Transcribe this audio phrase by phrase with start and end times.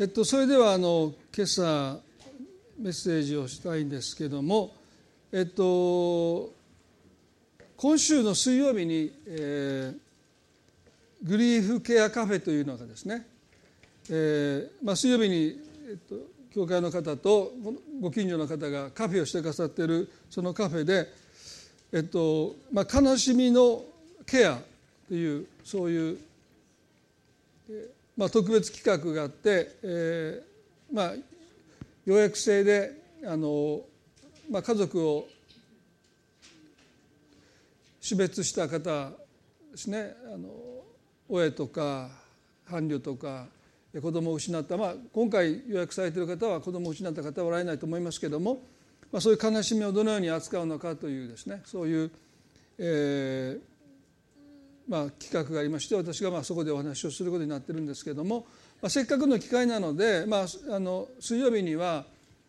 [0.00, 1.98] えっと、それではあの今朝
[2.78, 4.74] メッセージをしたいんですけども、
[5.30, 6.54] えっと、
[7.76, 13.26] 今週の水曜日に、えー、グリーフケアカフェというのがですね、
[14.08, 15.60] えーまあ、水曜日に、
[15.90, 16.14] えっと、
[16.54, 17.52] 教会の方と
[18.00, 21.08] ご近所の方がカフェをしてくださっているそのカフェで、
[21.92, 23.84] えっとまあ、悲しみの
[24.24, 24.60] ケア
[25.08, 26.18] というそういう、
[27.68, 31.12] えーまあ、特別企画があって、えーまあ、
[32.04, 32.92] 予約制で
[33.24, 33.80] あの、
[34.50, 35.26] まあ、家族を
[37.98, 39.14] 死別した方で
[39.74, 40.12] すね。
[40.34, 40.50] あの
[41.30, 42.10] 親とか
[42.68, 43.46] 伴侶とか
[44.02, 48.60] 子供を失った、まあ、今回予約されている方は子供を失った方はおられないと思いますけども、
[49.10, 51.62] まあ、そういう悲しみをどのように扱うのかというですね。
[51.64, 52.10] そういう、
[52.76, 53.69] えー
[54.88, 58.46] まあ、企画がありまして私がまあそこでお話をすることになってるんですけども、
[58.82, 62.04] まあ、せっかくの機会なので、まあ、あの水曜日には、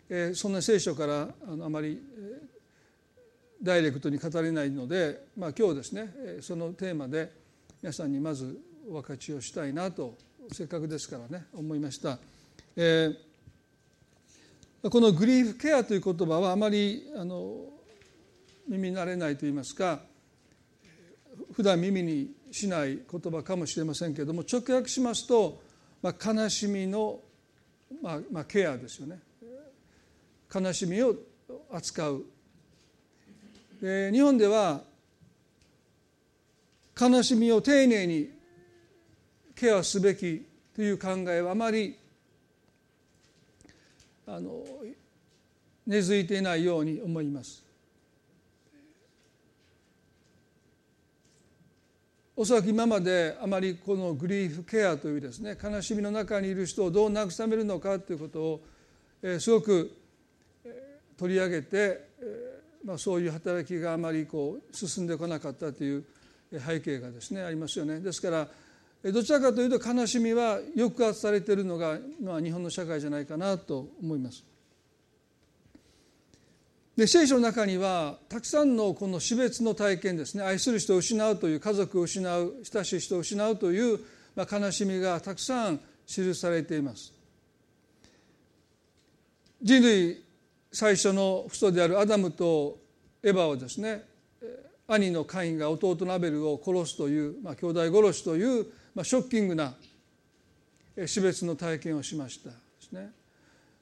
[0.10, 7.32] えー、そんな聖書からあのあまり、えー、ダイレクトに語れないので、まあ、今日ですねそのテーマで
[7.82, 8.60] 皆さんにまず
[8.90, 10.16] お分かちをしたいなと
[10.52, 12.18] せっかくですからね思いました。
[12.76, 17.66] えー、このグリーフケアという言葉はあまりあの
[18.68, 20.00] 耳慣れないといいますか
[21.54, 25.62] 普段耳にしない言葉かもしれませんけれども直訳しますと、
[26.02, 27.20] まあ、悲しみの、
[28.02, 29.20] まあまあ、ケアですよね。
[30.54, 31.16] 悲しみを
[31.72, 32.26] 扱う。
[33.82, 34.82] で日本では
[37.00, 38.30] 悲しみを丁寧に
[39.56, 41.98] ケアすべきという考えはあまり
[44.28, 44.64] あの
[45.88, 47.61] 根付いていないように思います。
[52.42, 58.62] おそらく今まであまりこのグリーフケアというですね悲しみの中にいる人をどう慰めるのかということを、
[59.40, 59.96] すごく
[61.20, 62.04] 取り上げて、
[62.84, 66.04] まあ、そういう働きがあまりこう進んでこなかったという
[66.52, 68.00] 背景がですねありますよね。
[68.00, 68.48] ですから
[69.12, 74.44] どちらかというと悲しみは抑圧されているのが、まあ、日本の社会じゃないかなと思います。
[77.02, 80.44] で聖書の中にはたくさんのこの死別の体験ですね。
[80.44, 84.00] 愛する人を失うという家族を失う親しい人を失うという、
[84.36, 87.12] まあ、悲しみがたくさん記されています。
[89.64, 90.24] 人類
[90.72, 92.78] 最初の父祖であるアダムと
[93.24, 94.04] エバはですね
[94.88, 99.74] 兄のカインが弟のアベルを殺すという、まあ、兄弟殺しという、まあ、ショッキングな
[101.08, 103.10] 死別の体験をしましたですね、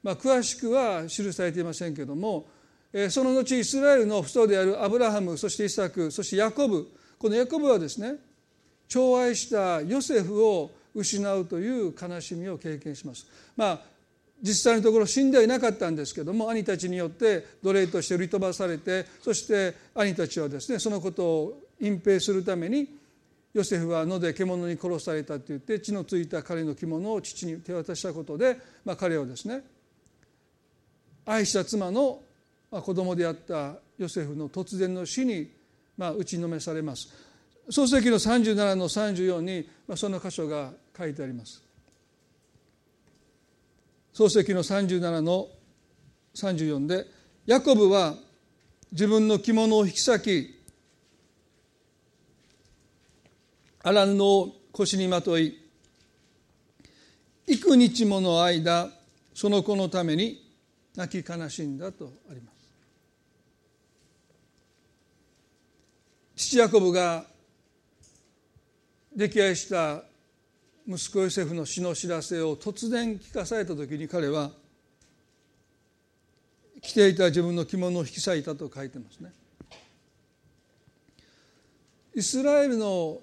[0.02, 2.46] まあ、詳しくは記されていませんけども
[3.10, 8.16] その後イスラエルの父祖であるアブラハムそしてイサクそしてヤコブこのヤコブはですね
[8.88, 13.26] 寵愛したヨセフを失うという悲しみを経験します。
[13.56, 13.80] まあ
[14.42, 22.88] 実際のところ死んではいなかったんですけども兄たちによって奴隷として売り飛ばされてそして兄たちはですねそのことを隠蔽するために
[23.52, 29.62] ヨセフは野で獣に殺されたと言って血のついた彼の着物を父に手渡したことで、まあ、彼をですね
[31.26, 32.22] 愛した妻の
[32.70, 35.50] まあ、子供であったヨセフの突然の死に、
[35.96, 37.08] まあ、打ちのめされます。
[37.68, 41.62] 創世記の37の34に、まあ、その箇所が書いてあります。
[44.12, 45.48] 創世記の37の
[46.34, 47.06] 34で
[47.46, 48.14] ヤコブは
[48.92, 50.60] 自分の着物を引き裂き
[53.82, 55.58] 荒布を腰にまとい
[57.46, 58.90] 幾日もの間
[59.32, 60.44] その子のために
[60.94, 62.49] 泣き悲しんだとあります。
[66.40, 67.26] 父ヤコブが
[69.14, 70.02] 溺愛した
[70.88, 74.50] 息子ヨセフの死の知らせを突然聞かされた時に彼は
[76.80, 79.30] 着ていた自分の着物を引き裂いたと書いてますね。
[82.16, 83.18] イスラエルの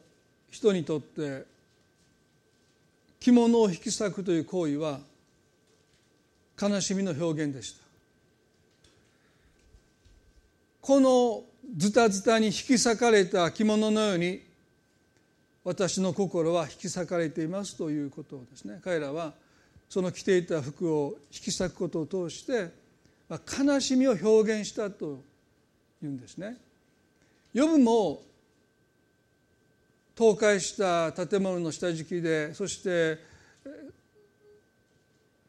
[0.52, 1.44] 人にとって
[3.20, 5.00] 着物を引き裂くという行為は
[6.62, 7.84] 悲しみの表現でした。
[10.82, 11.44] この
[11.76, 14.42] ズタズタに引き裂かれた着物のように
[15.64, 19.34] 私の心は引き裂かれていますということをですね彼らは
[19.90, 22.72] その着ていた服を引き裂くことを通して
[23.30, 25.20] 悲しみを表現したと
[26.02, 26.56] いうんですね。
[27.54, 28.22] ヨブも
[30.18, 33.20] 倒壊した建物の下敷きでそして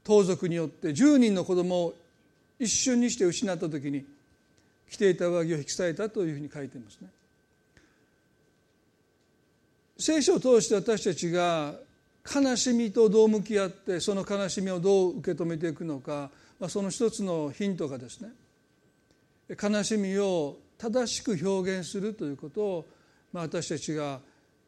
[0.03, 1.95] 盗賊によって10人の子供を
[2.59, 4.05] 一瞬にして失った時に
[4.91, 7.09] 着ていた上着を引き裂いたというふうに書いてますね。
[9.99, 11.75] 聖書を通して私たちが
[12.25, 16.31] 悲しみとどう向き合ってその悲しみをどう受け止めていくのか、
[16.61, 18.31] まあ、その一つのヒントがですね
[19.61, 22.87] 悲しみを正しく表現するということを、
[23.33, 24.21] まあ、私たちが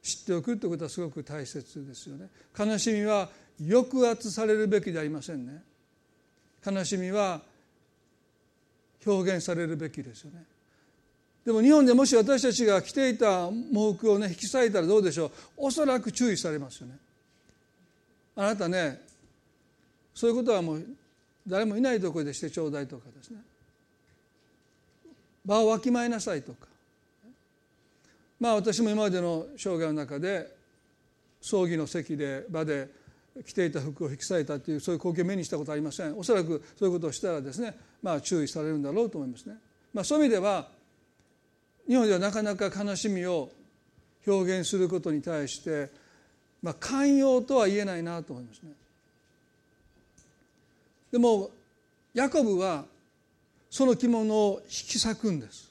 [0.02, 2.28] 知っておくということはすごく大切ですよね。
[2.58, 3.28] 悲しみは
[3.60, 5.62] 抑圧されるべきではありませんね。
[6.66, 7.42] 悲しみは
[9.06, 10.44] 表現されるべきですよね。
[11.44, 16.98] でも日本でもし私たちが着ていた毛服をね引き裂いたらどうでしょうおそらく注意されますよね。
[18.36, 19.00] あなたね
[20.14, 20.84] そういうことはもう
[21.46, 23.38] 誰もいないところでしてちょうだいとかですね
[25.44, 26.66] 場をわきまえなさいとか
[28.38, 30.54] まあ私も今までの生涯の中で
[31.40, 32.88] 葬儀の席で場で
[33.46, 39.56] 着ていた服を引き裂いたっていうそういう光景を目にしたことありませんおそらくそういうことをしたらですねまあ注意されるんだろうと思いますね、
[39.92, 40.68] まあ、そういう意味では
[41.86, 43.50] 日本ではなかなか悲しみを
[44.26, 45.90] 表現することに対して
[46.62, 48.70] まあ、寛容とは言えないなと思いますね。
[51.10, 51.50] でも
[52.14, 52.84] ヤコブは
[53.70, 55.70] その着物を引き裂くんです。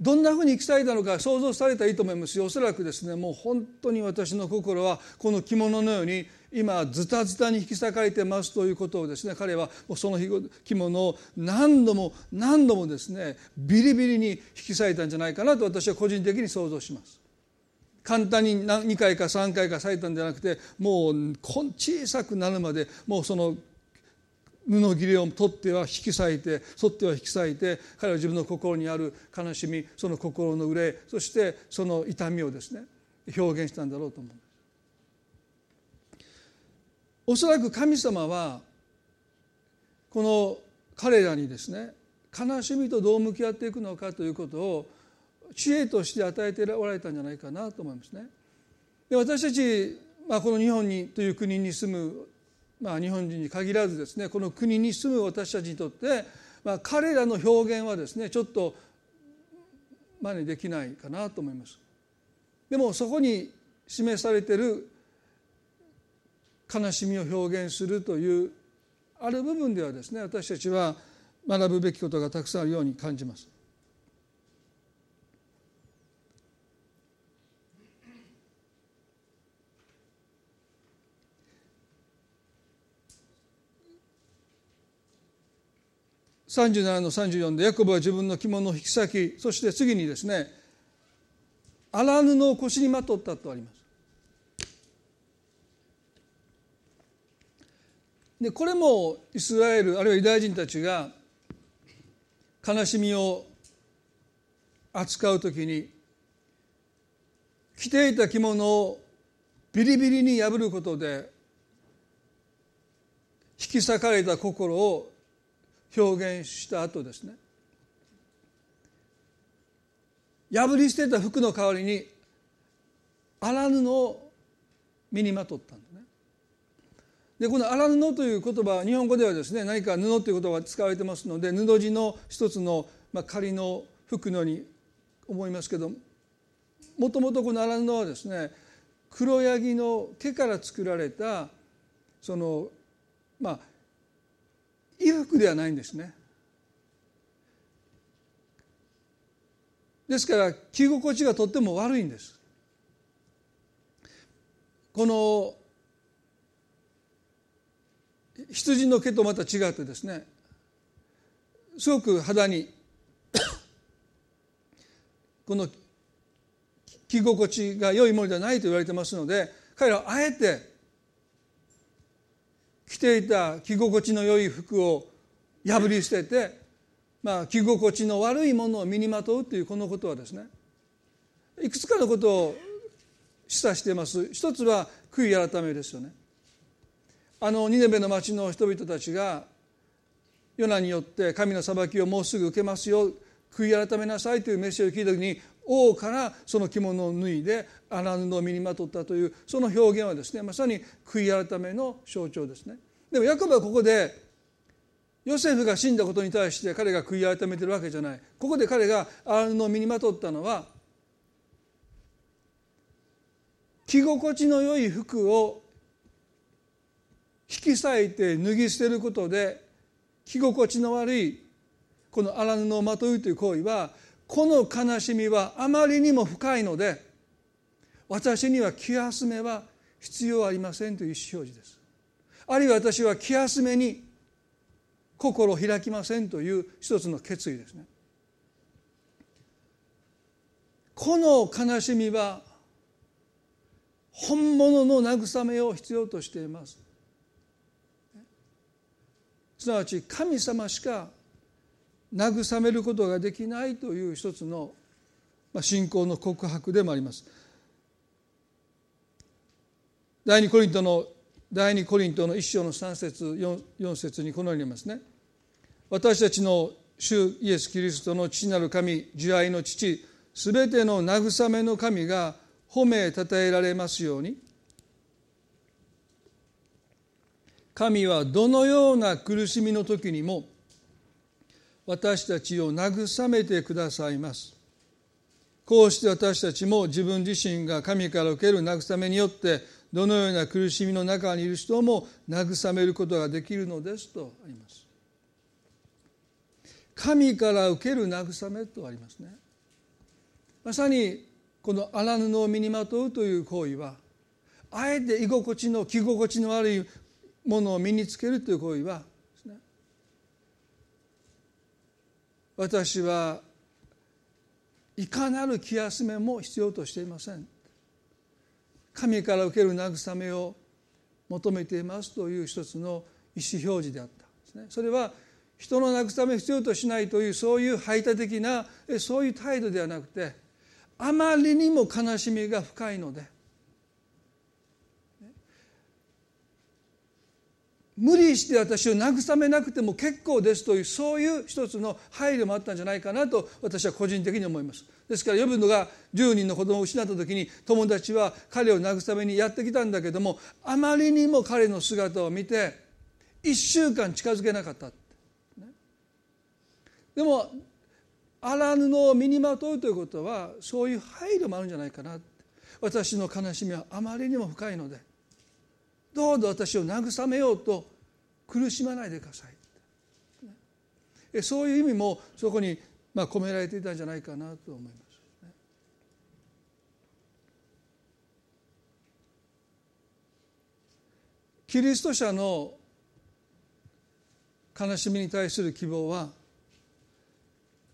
[0.00, 10.18] どんなふうに引き裂いたのか想像されたらいいと思いますしおそらくですねもう本当に私の心はこの着物のように今ズタズタに引き裂かれてますということをですね彼はもうその
[10.64, 17.20] 着物を何度も何度もですねビリビリに引き裂いたんじゃないかなと私は個人的に想像します。
[18.02, 23.56] 簡単に2回か3回か裂いたんじゃなくてもう小さくなるまでもうその
[24.68, 32.82] 布切れを取っては引き裂いて反っては引き裂いて彼は自分の心にある悲しみその心の憂いそしてその痛みをですね
[33.36, 34.41] 表現したんだろうと思う
[37.26, 38.60] おそらく神様は
[40.10, 40.58] この
[40.96, 41.92] 彼らにですね
[42.36, 44.86] 悲しみとどう向き合っていくのかということを
[45.54, 48.26] 知恵として与えておられたんじゃないかなと思いますね。
[49.10, 52.26] で私たち、まあ、この日本にという国に住む、
[52.80, 56.24] まあ、日本人に限らずですねこの国に住む私たちにとって、
[56.64, 58.74] まあ、彼らの表現はですねちょっと
[60.22, 61.78] 真似できないかなと思います。
[62.70, 63.50] でもそこに
[63.86, 64.88] 示されている
[66.72, 68.50] 悲しみを表現するという
[69.20, 70.96] ある部分ではですね私たちは
[71.48, 73.48] 学ぶべきことがたくさんあるように感じます。
[86.52, 90.48] 37の34でヤコブは自分の着物を引き裂きそして次にですね
[91.90, 93.81] 荒布を腰にまとったとあります
[98.42, 101.10] でこれもイスラエルあるいはユダヤ人たちが
[102.66, 103.44] 悲しみを
[104.92, 105.88] 扱う時に
[107.78, 108.98] 着ていた着物を
[109.72, 111.30] ビリビリに破ることで
[113.60, 115.12] 引き裂かれた心を
[115.96, 117.34] 表現した後ですね。
[120.52, 122.04] 破り捨てた服の代わりに
[123.40, 124.30] 荒布を
[125.12, 125.81] 身にまとったん
[127.42, 134.64] でこの荒布という言葉日本語ではですね何か布という言葉が使われてますので布地の一つの、まあ、仮の服のように
[135.26, 135.90] 思いますけど
[136.96, 138.52] もともとこの荒布はですね
[139.10, 141.48] 黒ヤギの毛から作られた
[142.20, 142.68] その
[143.40, 143.58] まあ
[145.00, 146.14] 衣服ではないんですね。
[150.08, 152.38] ですから着心地がとっても悪いんです。
[154.92, 155.61] この
[158.50, 160.26] 羊の毛とまた違ってですね
[161.78, 162.68] すごく肌に
[165.46, 165.68] この
[167.08, 170.72] 着心地が良いものではないと言われてますので彼らはあえて
[172.88, 175.06] 着ていた着心地の良い服を
[175.66, 176.58] 破り捨てて、
[177.22, 180.46] まあ、着心地の悪いものを身にまとうというこのことはですね
[181.62, 182.56] いくつかのことを
[183.48, 184.32] 示唆しています。
[184.32, 186.12] 一つは悔い改めですよね。
[187.44, 189.42] あのニネベの町の人々たちが
[190.56, 193.10] ヨナによって神の裁きをもうすぐ受けますよ
[193.52, 202.76] 悔い改めなさいというメッセージを聞いた時に王からその着物を脱いで荒布を身にまとったというその表現はですねまさに悔い改めの象徴ですね。
[203.10, 204.14] でもヤコブはここで
[205.24, 208.20] ヨセフが死んだことに対して彼が悔い改めてるわけじゃない。
[208.38, 210.66] ここで彼が荒布を身にまとったのは
[213.88, 215.61] 着心地の良い服を
[217.52, 219.62] 引き裂いて脱ぎ捨てることで
[220.24, 221.42] 着心地の悪い
[222.10, 223.90] この荒布をまとうという行為は
[224.26, 227.02] この悲しみはあまりにも深いので
[228.08, 229.64] 私には気休めは
[230.00, 231.78] 必要ありませんという意思表示です。
[232.46, 234.04] あるいは私は気休めに
[235.16, 237.84] 心を開きませんという一つの決意ですね。
[240.94, 242.42] この悲しみは
[244.10, 246.78] 本物の慰めを必要としています。
[249.62, 251.08] すなわち神様しか
[252.14, 254.72] 慰めることができないという一つの
[255.60, 257.24] 信仰の告白でもあります。
[260.24, 261.04] 第二コリントの
[261.52, 265.00] 第二コリントの一章の三節四四節にこのように言いますね。
[265.90, 270.04] 私たちの主イエス・キリストの父なる神慈愛の父
[270.34, 272.34] すべての慰めの神が
[272.70, 274.36] 褒めたたえられますように
[277.74, 280.44] 神はどのような苦しみの時にも
[281.86, 284.54] 私たちを慰めてくださいます。
[285.64, 289.60] こうして私たちも自分自身が神から受ける慰めによって
[289.92, 294.86] どのような苦しみの中にいる人も慰めることができるのですとあります。
[296.94, 299.28] 神から受ける慰めとありますね。
[300.64, 301.24] まさに
[301.62, 303.94] この荒布を身にまとうという行為は
[304.70, 306.86] あえて居心地の着心地の悪い
[307.46, 309.02] ものを身につけるという行為は
[312.56, 313.40] 私は
[314.96, 317.46] いかなる気休めも必要としていません。
[318.92, 320.54] 神から受ける慰めを
[321.28, 324.66] 求めていますという一つの意思表示であったですね。
[324.68, 325.12] それは
[325.56, 328.66] 人の慰めを必要としないというそういう排他的な
[328.98, 330.34] そういう態度ではなくて
[330.98, 333.24] あまりにも悲しみが深いので
[337.96, 344.84] 無理して私を慰めなくても結構ですというそういう一つの配慮もあったんじゃないかなと私は個人的に思います。
[345.08, 352.78] ですから呼ぶのが10人の子供を失った時に友達は彼を慰めにやってきたんだけどもあまりにも彼の姿を見て
[353.42, 354.90] 1週間近づけなかった
[357.14, 357.50] でも
[358.40, 362.18] 荒布を身にまとうということはそういう配慮もあるんじゃないかな
[362.80, 364.98] 私の悲しみはあまりにも深いので
[366.14, 367.86] どうぞ私を慰めようと
[368.46, 372.78] 苦しまないでくださいそういう意味もそこに
[373.14, 375.02] まあ込められていたんじゃないかなと思います。
[381.66, 382.74] キリスト者の
[384.78, 386.28] 悲しみに対する希望は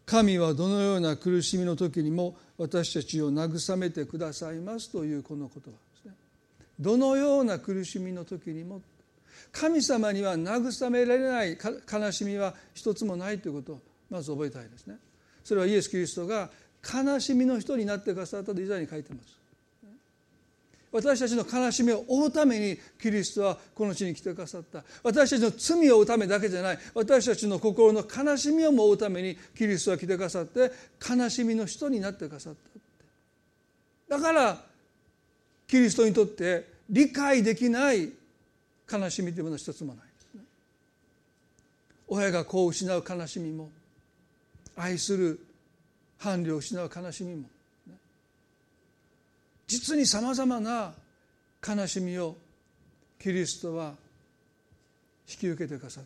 [0.04, 5.87] 神はどのような苦しみの時にも私たちを慰めてくださいますというこの言葉。
[6.78, 8.80] どのような苦しみの時にも
[9.52, 11.58] 神様には慰められない
[11.90, 13.80] 悲しみは一つもないということを
[14.10, 14.96] まず覚えたいですね。
[15.44, 16.50] それはイエス・キリストが
[16.82, 19.38] 悲しみの人になってくださったとイザヤに書いてます。
[20.90, 30.72] 私たちの悲しみを負うためにキリストはこの地に来てくださった私たちの罪を負うためだけじゃない私たちの心の悲しみをも負うためにキリストは来てくださって
[31.06, 32.54] 悲しみの人になってくださっ
[34.08, 34.64] ただから
[35.68, 38.10] キリストにとって理解できない
[38.90, 40.40] 悲しみというものは一つもないですね
[42.08, 43.70] 親が子を失う悲しみも
[44.76, 45.38] 愛する
[46.18, 47.44] 伴侶を失う悲しみも
[49.66, 50.94] 実にさまざまな
[51.66, 52.36] 悲しみを
[53.20, 53.94] キリストは
[55.28, 56.04] 引き受けてくださっ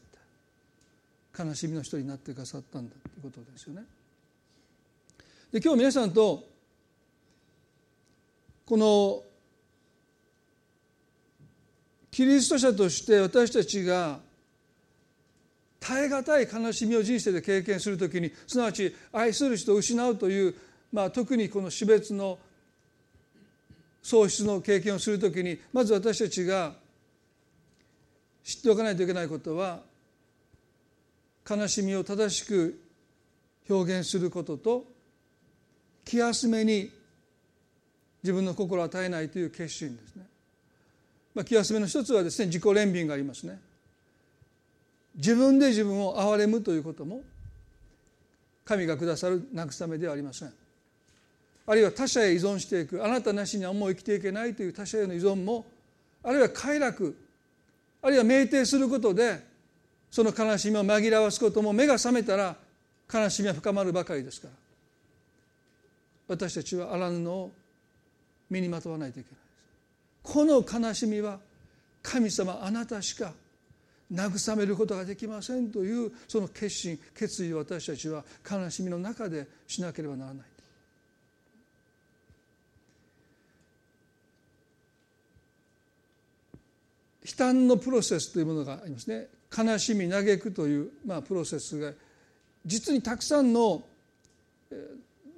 [1.34, 3.84] た悲しみの人になってくださったんだということですよね。
[5.52, 6.44] で今日皆さんと
[8.66, 9.22] この
[12.12, 14.20] キリスト者として私たちが
[15.80, 20.54] 耐え難い悲しみを人生で経験するときにすなわち愛する人を失うという、
[20.92, 22.38] まあ、特にこの死別の
[24.02, 26.74] 喪失の経験をするときにまず私たちが
[28.44, 29.80] 知っておかないといけないことは
[31.48, 32.78] 悲しみを正しく
[33.70, 34.84] 表現することと
[36.04, 36.90] 気休めに
[38.22, 40.31] 自分の心を与えないという決心ですね。
[41.34, 43.58] まあ、気休めの一つはですね自己憐憫がありますね。
[45.14, 47.22] 自分で自分を憐れむということも
[48.64, 50.52] 神がくださる慰めではありません。
[51.66, 55.64] あるいは他者へ依存していくあなたなしにはもう生きていけないという他者への依存も
[56.22, 57.16] あるいは快楽
[58.02, 59.40] あるいは酩酊することで
[60.10, 62.56] その悲しみを紛らわすことも目が覚めたら
[63.12, 64.54] 悲しみは深まるばかりですから
[66.28, 67.50] 私たちは荒布を
[68.50, 69.41] 身にまとわないといけない
[70.22, 71.38] この悲しみは
[72.02, 73.32] 神様あなたしか
[74.12, 80.46] 慰めることができませんというその決心決意を私たちは悲しみの中でしなければならない。
[87.24, 91.92] 悲嘆のプロセスというものがありますね悲しみ嘆くという、まあ、プロセスが
[92.66, 93.82] 実にたくさんの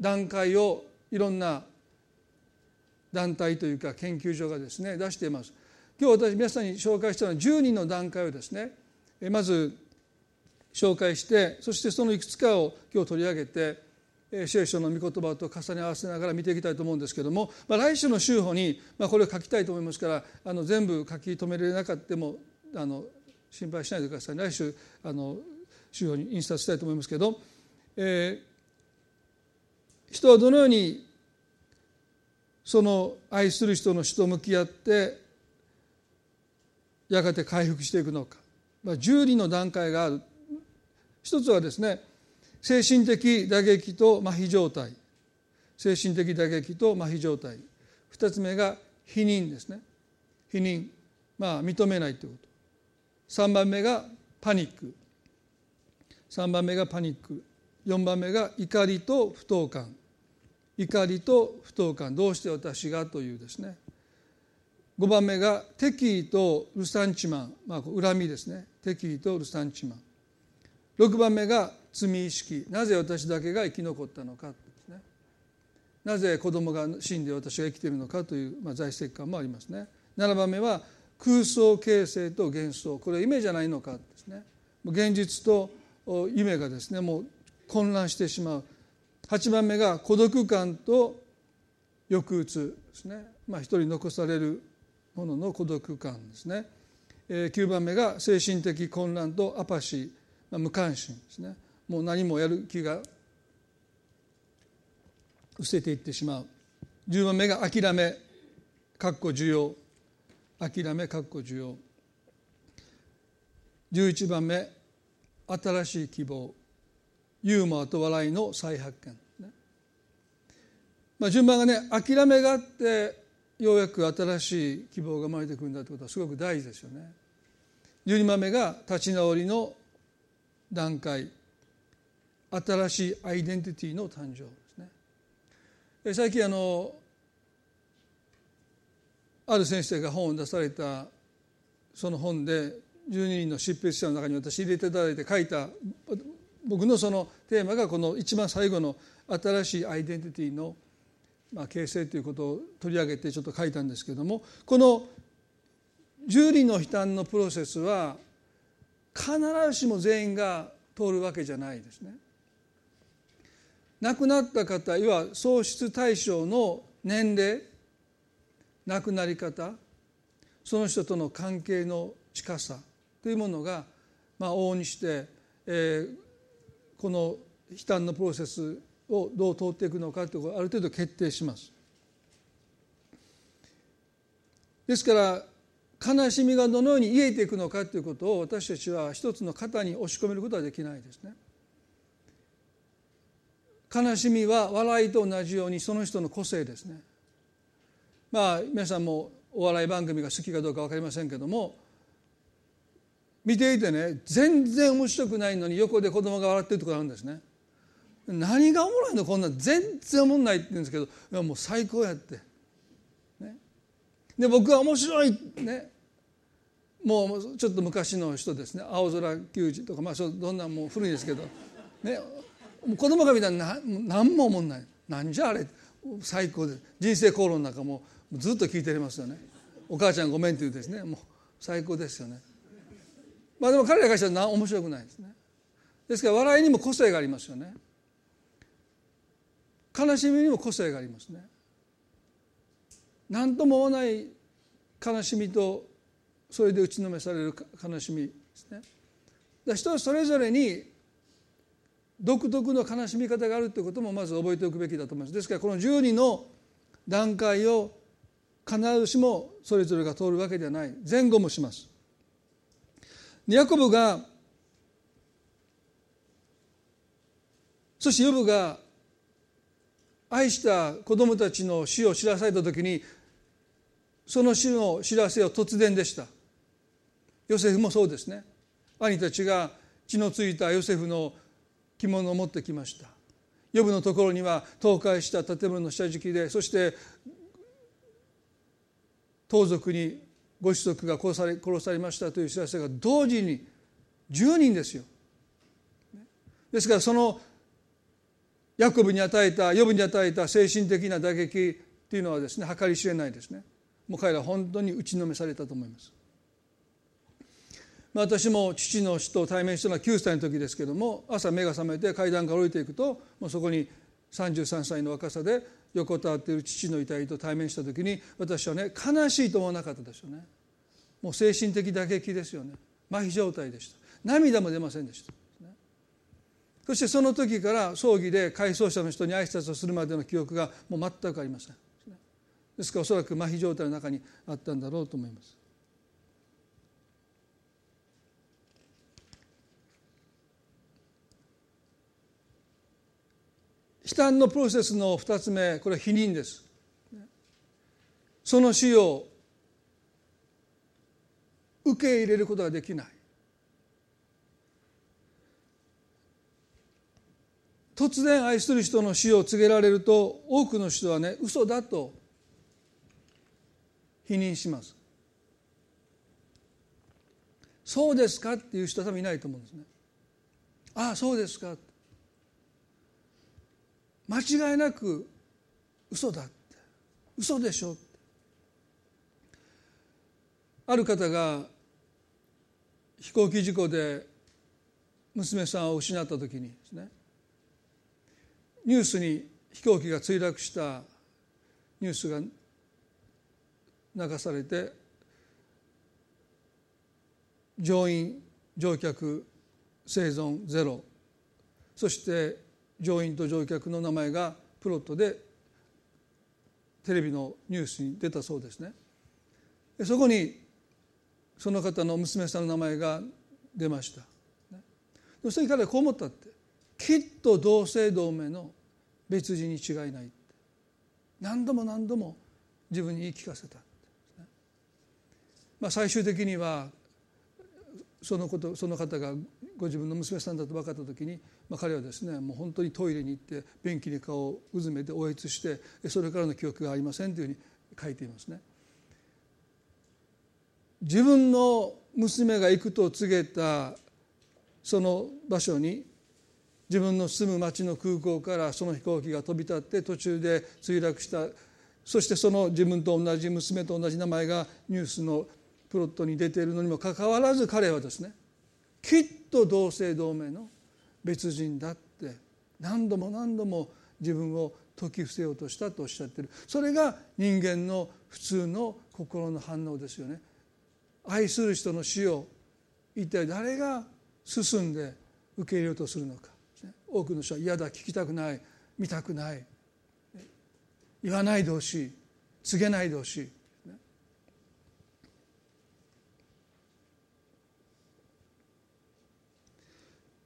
[0.00, 1.62] 段階をいろんな
[3.14, 5.54] 団体というか研究所がですね出しています。
[5.98, 8.72] 今日私皆さんに紹介したのは10人の段階をですね
[9.30, 9.76] まず
[10.74, 13.84] 紹介してそしてそのいくつかを今日取り上げて
[14.48, 22.34] 聖書の御言葉と重ね合わせながら見ていきたいと思うんですけども、まあ、来週の週報に、まあ、これを書きたいと思いますからあの全部書き留められなかったも
[22.74, 23.04] あの
[23.50, 24.36] 心配しないでください。
[24.36, 25.36] 来週あの
[25.92, 27.38] 週報に印刷したいと思いますけど、
[27.96, 31.03] えー、人はどのように
[32.64, 35.20] その愛する人の死と向き合って
[37.08, 38.38] やがて回復していくのか、
[38.82, 40.22] まあ、10人の段階がある。
[41.22, 42.00] 一つはですね
[42.60, 44.92] 精神的打撃と麻痺状態。
[45.76, 47.58] 精神的打撃と麻痺状態。
[48.08, 49.80] 二つ目が否認ですね。
[50.50, 50.86] 否認。
[51.38, 52.48] まあ認めないということ。
[53.28, 54.04] 三番目が
[54.40, 54.94] パニック。
[56.30, 57.42] 三番目がパニック。
[57.84, 59.94] 四番目が怒りと不当感。
[60.76, 63.76] 怒りと不当感どうして私がというですね。
[64.98, 68.66] 5番目が敵意とルサンチマン、まあ、恨みですね。
[68.82, 70.00] 敵意とルサンチマン。
[70.98, 72.64] 6番目が罪意識。
[72.70, 74.54] なぜ私だけが生き残ったのかで
[74.86, 75.00] すね。
[76.04, 79.88] なぜ子供が死んで私が生きているのかという、まあ、在籍感もありますね。
[80.16, 80.80] 7番目は
[81.18, 82.98] 空想形成と幻想。
[82.98, 84.44] これは夢じゃないのかですね。
[84.84, 85.70] 現実と
[86.34, 87.26] 夢がですねもう
[87.66, 88.64] 混乱してしまう。
[89.28, 91.22] 8番目が孤独感と
[92.10, 93.26] 抑うつですね。
[93.48, 94.62] まあ一人残される
[95.14, 96.66] ものの孤独感ですね。
[97.28, 100.08] 9番目が精神的混乱とアパシー、
[100.50, 101.56] まあ、無関心ですね。
[101.88, 103.00] もう何もやる気が
[105.58, 106.46] 失せていってしまう。
[107.08, 108.16] 10番目が諦め
[108.98, 109.74] かっこ需要。
[110.58, 111.76] 諦めかっこ需要。
[113.92, 114.68] 11番目
[115.46, 116.54] 新しい希望。
[117.44, 119.50] ユーモアと笑いの再発見、ね。
[121.18, 123.22] まあ、順番がね諦めがあって
[123.58, 127.12] ようやく新しい希望が生まれてくるんだということはすごく大事ですよね。
[128.06, 129.72] 12番目が立ち直りの
[130.72, 131.30] 段階。
[132.50, 136.14] 新しいアイデンティティの誕生ですね。
[136.14, 136.92] 最近あの
[139.46, 141.06] ある先生が本を出された
[141.94, 142.72] その本で
[143.10, 145.68] 12人の執筆者の中に私入れていただいて書いた
[146.66, 148.96] 僕のそのテーマがこの一番最後の
[149.28, 150.74] 新しいアイデンティティの
[151.52, 155.04] まあ形成ということを取り上げてちょっと書いたんですけどもこの
[156.26, 158.16] 十人の悲嘆のプロセスは
[159.14, 162.12] 必ずしも全員が通るわけじゃないですね。
[164.00, 167.62] 亡くなった方いわ喪失対象の年齢
[168.86, 169.72] 亡くなり方
[170.62, 172.78] その人との関係の近さ
[173.22, 173.84] というものが、
[174.38, 175.26] まあ、往々にして、
[175.66, 176.16] えー、
[176.98, 177.36] この
[177.70, 178.78] 悲嘆のプロセス
[179.08, 181.72] をどう通っていくのかということをある程度決定します。
[184.86, 185.42] ですから
[186.04, 191.32] 悲しみがどのように癒えていくのかということを私たちは一つの型に押し込めることはできないですね。
[193.94, 197.00] 悲しみは笑いと同じようにその人の個性ですね
[198.32, 201.76] まあ皆さんもお笑い番組が好きかどうか分かりませんけども
[203.44, 207.40] 見ていてね全然面白くないのに横で子供が笑ってるところあるんですね。
[208.26, 212.40] 何がおもろいのこんなん全然おもんないって言うんですけどいやもう最高やって、
[213.38, 213.56] ね、
[214.38, 215.90] で僕は面白いね。
[217.04, 218.84] もうちょっと昔の人ですね。
[218.90, 221.42] 青空球児とかまあどんなんもう古いですけど。
[222.02, 222.18] ね。
[222.96, 224.86] 子供が見たら何も思んない。
[225.06, 225.66] なんじゃあれ。
[226.22, 226.76] 最高で。
[226.98, 228.02] 人生口論なんかも
[228.32, 229.38] ずっと聞いてりますよね。
[229.86, 231.02] お母ちゃんごめんっていうですね。
[231.02, 231.18] もう
[231.60, 232.40] 最高ですよね。
[233.64, 235.28] まあでも彼らからしたら面白くないですね。
[236.06, 237.72] ですから笑いにも個性がありますよね。
[239.98, 241.40] 悲しみにも個性がありますね。
[243.30, 244.26] 何とも思わない
[245.02, 245.86] 悲しみと
[246.50, 248.82] それで打ちのめされる悲しみですね。
[249.74, 250.82] 人それぞれに
[252.20, 255.32] 独特の悲しみ方があるということもまず覚えておくべきだと思います。
[255.32, 256.44] ですからこの12の
[257.08, 257.92] 段階を
[258.68, 260.94] 必ずしもそれぞれが通るわけではない。
[261.10, 261.93] 前後もします。
[263.46, 264.20] ヤコブが
[267.98, 268.78] そしてヨブが
[270.30, 273.02] 愛した子供たちの死を知らされた時に
[274.26, 276.26] その死の知らせは突然でした。
[277.46, 278.42] ヨセフもそうですね。
[278.98, 279.70] 兄たちが
[280.06, 281.34] 血のついたヨセフの
[281.98, 283.08] 着物を持ってきました。
[283.72, 286.96] ヨブのところには倒壊した建物の下敷きでそして
[289.48, 290.23] 盗賊に
[290.64, 293.66] ご子息が殺され殺されましたという知らせが同時に
[294.30, 295.04] 10人ですよ。
[296.72, 297.38] ですからその
[298.78, 301.70] ヤコブに与えたヨブに与えた精神的な打撃
[302.06, 303.62] っていうのはですね計り知れないですね
[304.08, 306.12] もう彼らは本当に打ちのめされたと思います
[308.14, 313.86] まあ私も父の死と対面したのは9歳の時ですけども朝目が覚めて階段から降りていくともうそこに
[314.32, 320.44] 33歳の若さで横たわっている父の遺体と対面した時に私はね悲しいと思わなかったでしょうね。
[321.22, 322.74] もう精神的打撃ですよね。
[323.10, 323.98] 麻痺状態でした。
[324.24, 325.32] 涙も出ませんでした。
[326.86, 331.76] そしてその時から葬儀で回想者の人に挨拶をするまでの記憶がもう全くありません。
[332.76, 335.56] ですからおそらく麻痺状態の中にあったんだろうと思います。
[344.04, 346.64] 悲嘆のプロセスの2つ目これは否認です。
[348.44, 349.26] その死を
[351.84, 353.06] 受け入れることができない。
[357.96, 362.12] 突然愛する人の死を告げられると多くの人はね嘘だと
[364.26, 364.94] 否認します。
[367.84, 369.84] そうですかっていう人は多分いないと思うんですね。
[370.94, 371.76] ああそうですか。
[374.28, 375.28] 間違いなく
[376.10, 376.50] 嘘だって。
[377.36, 378.02] 嘘でしょって。
[380.86, 381.64] ある方が
[383.20, 384.26] 飛行機事故で
[385.34, 387.08] 娘さんを失った時にですね
[388.84, 391.02] ニュースに飛行機が墜落した
[392.00, 394.92] ニュースが流されて
[397.78, 398.42] 乗員
[398.76, 399.46] 乗客
[400.06, 401.02] 生存ゼロ。
[401.96, 402.63] そして
[403.04, 405.38] 乗員と乗客の名前がプロットで
[407.04, 408.92] テレビのニュースに出たそうですね。
[410.02, 410.58] そこに
[411.56, 413.20] その方の娘さんの名前が
[413.76, 414.22] 出ました。
[415.42, 416.48] そして彼はこう思ったって。
[416.98, 418.70] きっと同姓同名の
[419.28, 420.30] 別人に違いない
[421.40, 422.36] 何度も何度も
[422.90, 423.78] 自分に言い聞かせた、
[425.80, 426.88] まあ、最終的には
[428.22, 429.34] そのことその方が
[429.76, 437.58] ご自分の娘さんだと分かった時に、まあ、彼はですねもう本当にトイレに行って便器に顔をうずめておえつしてそれからの記憶がありませんというふうに
[438.00, 438.60] 書いていますね。
[441.02, 443.94] 自分の娘が行くと告げた
[444.82, 446.04] その場所に
[446.88, 451.46] 自分の住む町の空港からその飛行機が飛び立って途中で墜落した
[452.04, 455.46] そしてその自分と同じ娘と同じ名前がニュースの
[455.88, 458.32] プロットに出ているのにもかかわらず彼はですね
[459.00, 460.68] きっと同姓同名の
[461.22, 462.34] 別人だって
[462.80, 463.88] 何度も何度も
[464.20, 466.50] 自分を説き伏せようとしたとおっしゃってる。
[466.66, 470.40] それが人間の普通の心の反応ですよね。
[471.26, 472.46] 愛する人の死を
[473.14, 474.04] 一体誰が
[474.44, 475.14] 進んで
[475.56, 476.50] 受け入れようとするのか。
[477.06, 478.60] 多くの人は嫌だ聞きたくない
[478.98, 479.64] 見たくない
[481.22, 482.14] 言わないでほしい
[482.64, 483.48] 告げないでほしい。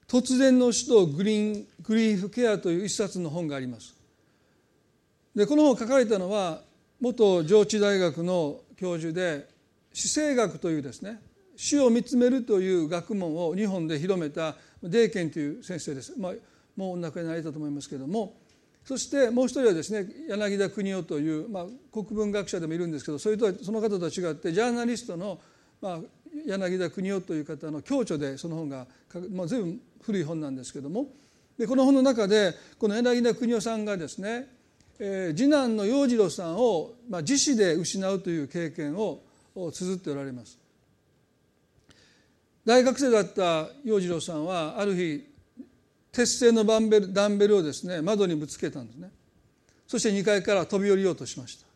[0.08, 3.94] 突然の死とグリーングリーフケアという一冊の本があります。
[5.36, 6.62] でこの本を書かれたのは
[7.00, 9.46] 元上智大学の教授で
[9.92, 11.20] 死生学というですね
[11.56, 16.32] 死を見つめるという学問を日本で広めたデーケンという先生です、まあ、
[16.76, 18.34] もうお亡くなりになれたと思いますけれども。
[18.84, 25.38] そしてもう一人はですね柳田邦夫という、まあ、国文学者でもいるんですけどそれとはその方とは違ってジャーナリストの、
[25.82, 25.98] まあ、
[26.46, 28.86] 柳田邦夫という方の共著でその本が、
[29.30, 31.08] まあ、随分古い本なんですけども。
[31.58, 34.46] でこの本の中でこの柳田邦夫さんがですね、
[34.98, 39.22] えー、次男の洋次郎さんを、まあ、自死で失うという経験を
[39.72, 40.58] 綴っておられます。
[42.64, 45.26] 大学生だった洋次郎さんはある日
[46.12, 49.10] 鉄製のダンベルダンベルをですね窓にぶつけたんですね。
[49.86, 51.66] そして2階から飛び降りようとしました、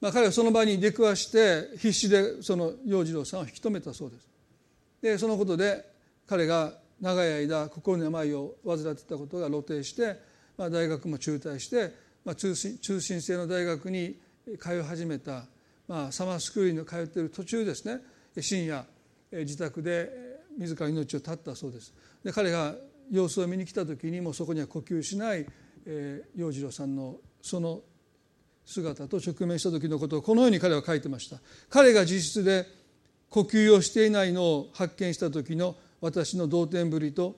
[0.00, 4.28] まあ、彼はその場に出くわして必死でその洋次郎さんを引き止めたそうです。
[5.00, 5.88] でそのことで
[6.26, 10.20] 彼が長い間心の病を患っていたことが露呈して、
[10.56, 14.18] まあ、大学も中退して、まあ、通信通信制の大学に
[14.60, 15.44] 通い始めた、
[15.86, 18.00] まあ、サマースクールに通っている途中ですね。
[18.40, 18.84] 深夜
[19.32, 20.10] 自宅で
[20.56, 21.94] 自ら命を絶ったそうです。
[22.24, 22.74] で彼が
[23.10, 25.46] 様子を見に来た時にもそこには呼吸しない、
[25.86, 27.80] えー、洋次郎さんのその
[28.64, 31.38] 姿と直面した時のことをこのように彼は書いてました。
[31.70, 32.66] 彼が自室で
[33.30, 37.36] 呼吸をしていないのを発見した時の私の動転ぶりと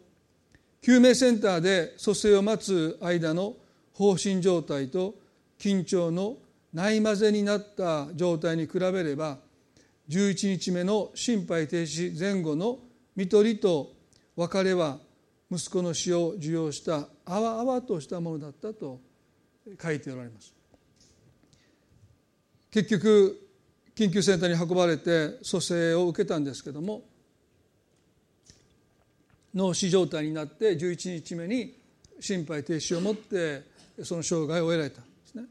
[0.82, 3.56] 救命センターで蘇生を待つ間の
[3.92, 5.14] 放心状態と
[5.58, 6.36] 緊張の
[6.72, 9.38] ないまぜになった状態に比べれば
[10.08, 12.78] 11日目の心肺停止前後の
[13.16, 13.92] 看取りと
[14.36, 14.98] 別れは
[15.50, 19.00] 息子の死を受容したあわあわとしたものだったと
[19.82, 20.54] 書いておられます。
[22.70, 23.48] 結局
[23.94, 27.02] 緊急センターに運ばれて蘇生を受けたんですけども
[29.54, 31.74] 脳死状態になって11日目に
[32.20, 33.62] 心肺停止を持って
[34.02, 35.44] その生涯を得られたんですね。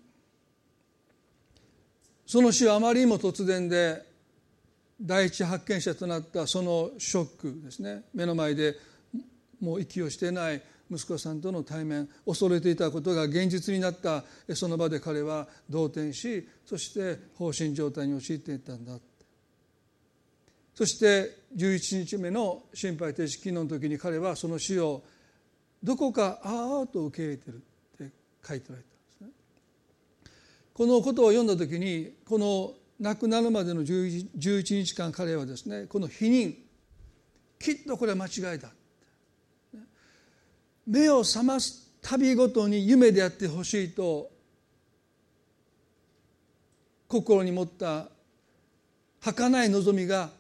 [2.25, 4.03] その死はあまりにも突然で
[5.01, 8.03] 第一発見者となったそのショックですね。
[8.13, 8.75] 目の前で
[9.59, 14.23] もう息をしてない息子さんとの対面恐れていたことが現実になった。
[14.55, 18.95] その場で彼は動転しそして放心状態に陥っていったんだ
[20.79, 25.03] そして11日目の心肺停止機能の時に彼はその死を
[25.83, 28.13] どこかああと受け入れてるって
[28.47, 29.27] 書いてられたんですね。
[30.73, 36.53] このことを読んだ時にこの亡くなるまでの11日間彼はですねこの否認
[37.59, 38.69] きっとこれは間違いだ
[40.87, 44.31] 目を覚ます旅ごとに夢であってほしいと
[47.09, 48.07] 心に持った
[49.19, 50.38] 儚い望みが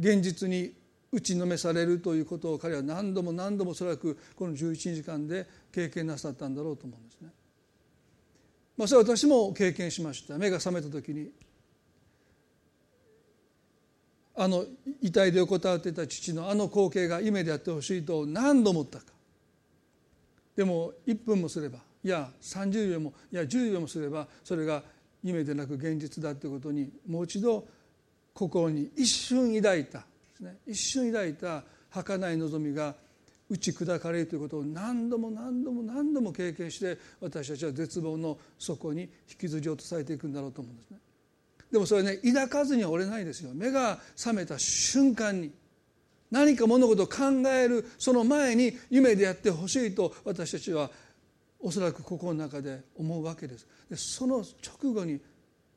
[0.00, 0.72] 現実に
[1.12, 7.28] 打ちのめされるということを彼は何度も何度もおそらくこの11時間で経験なさったんだろうと思うんですね。
[8.76, 11.30] まあ、それは私も経験しました目が覚めた時に
[14.34, 14.64] あの
[15.02, 19.04] 遺体で横たわっていた父のあの光景が夢であってほしいと何度思ったか
[20.56, 24.82] でも1分もすればいや30秒もいや10秒もすればそれが
[25.22, 27.66] 夢でなく現実だということにもう一度
[28.34, 30.04] 心に一瞬抱いたで
[30.36, 30.56] すね。
[30.66, 32.94] 一瞬抱いた儚い望みが
[33.48, 39.08] 打ち砕かれるということを何度も何度も何度も経験して私たちは絶望の底に引
[39.40, 40.98] きずり落とされていくんだろうと思うんですね。
[41.72, 43.50] でもそれね抱かずには折れないですよ。
[43.52, 45.52] 目が覚めた瞬間に
[46.30, 50.90] 何か物事を考えるその前に夢でやってほしいと私たちは
[51.58, 53.66] おそらく心の中で思うわけです。
[53.90, 55.20] でその直後に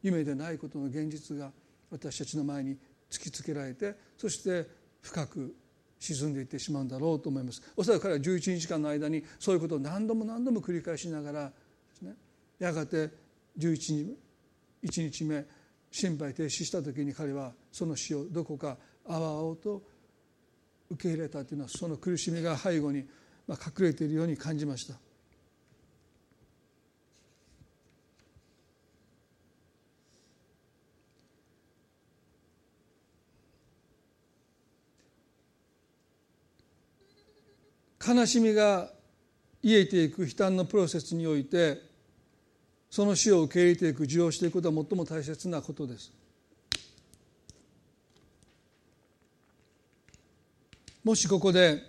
[0.03, 1.51] 夢でないことの現実が
[1.93, 2.75] 私たちの前に
[3.09, 4.67] 突きつけられてそして
[5.01, 5.55] 深く
[5.99, 11.53] 沈んでいってしまうんだろうと思いますおそらく彼は11日間の間にそういうことを何度も何度も繰り返しながらで
[11.93, 12.13] すね
[12.59, 13.09] やがて
[13.59, 14.15] 11
[14.83, 15.45] 日目
[15.91, 18.75] 心肺停止した時に彼はその死をどこか
[19.07, 19.83] あわあわと
[20.89, 23.05] 受け入れたというのはその苦しみが背後に
[23.47, 24.95] 隠れているように感じました。
[38.05, 38.89] 悲しみが
[39.61, 41.81] 癒えていく悲嘆のプロセスにおいて
[42.89, 46.11] その死を受け入れていく受容していくことは最も大切なことです。
[51.03, 51.81] もしここで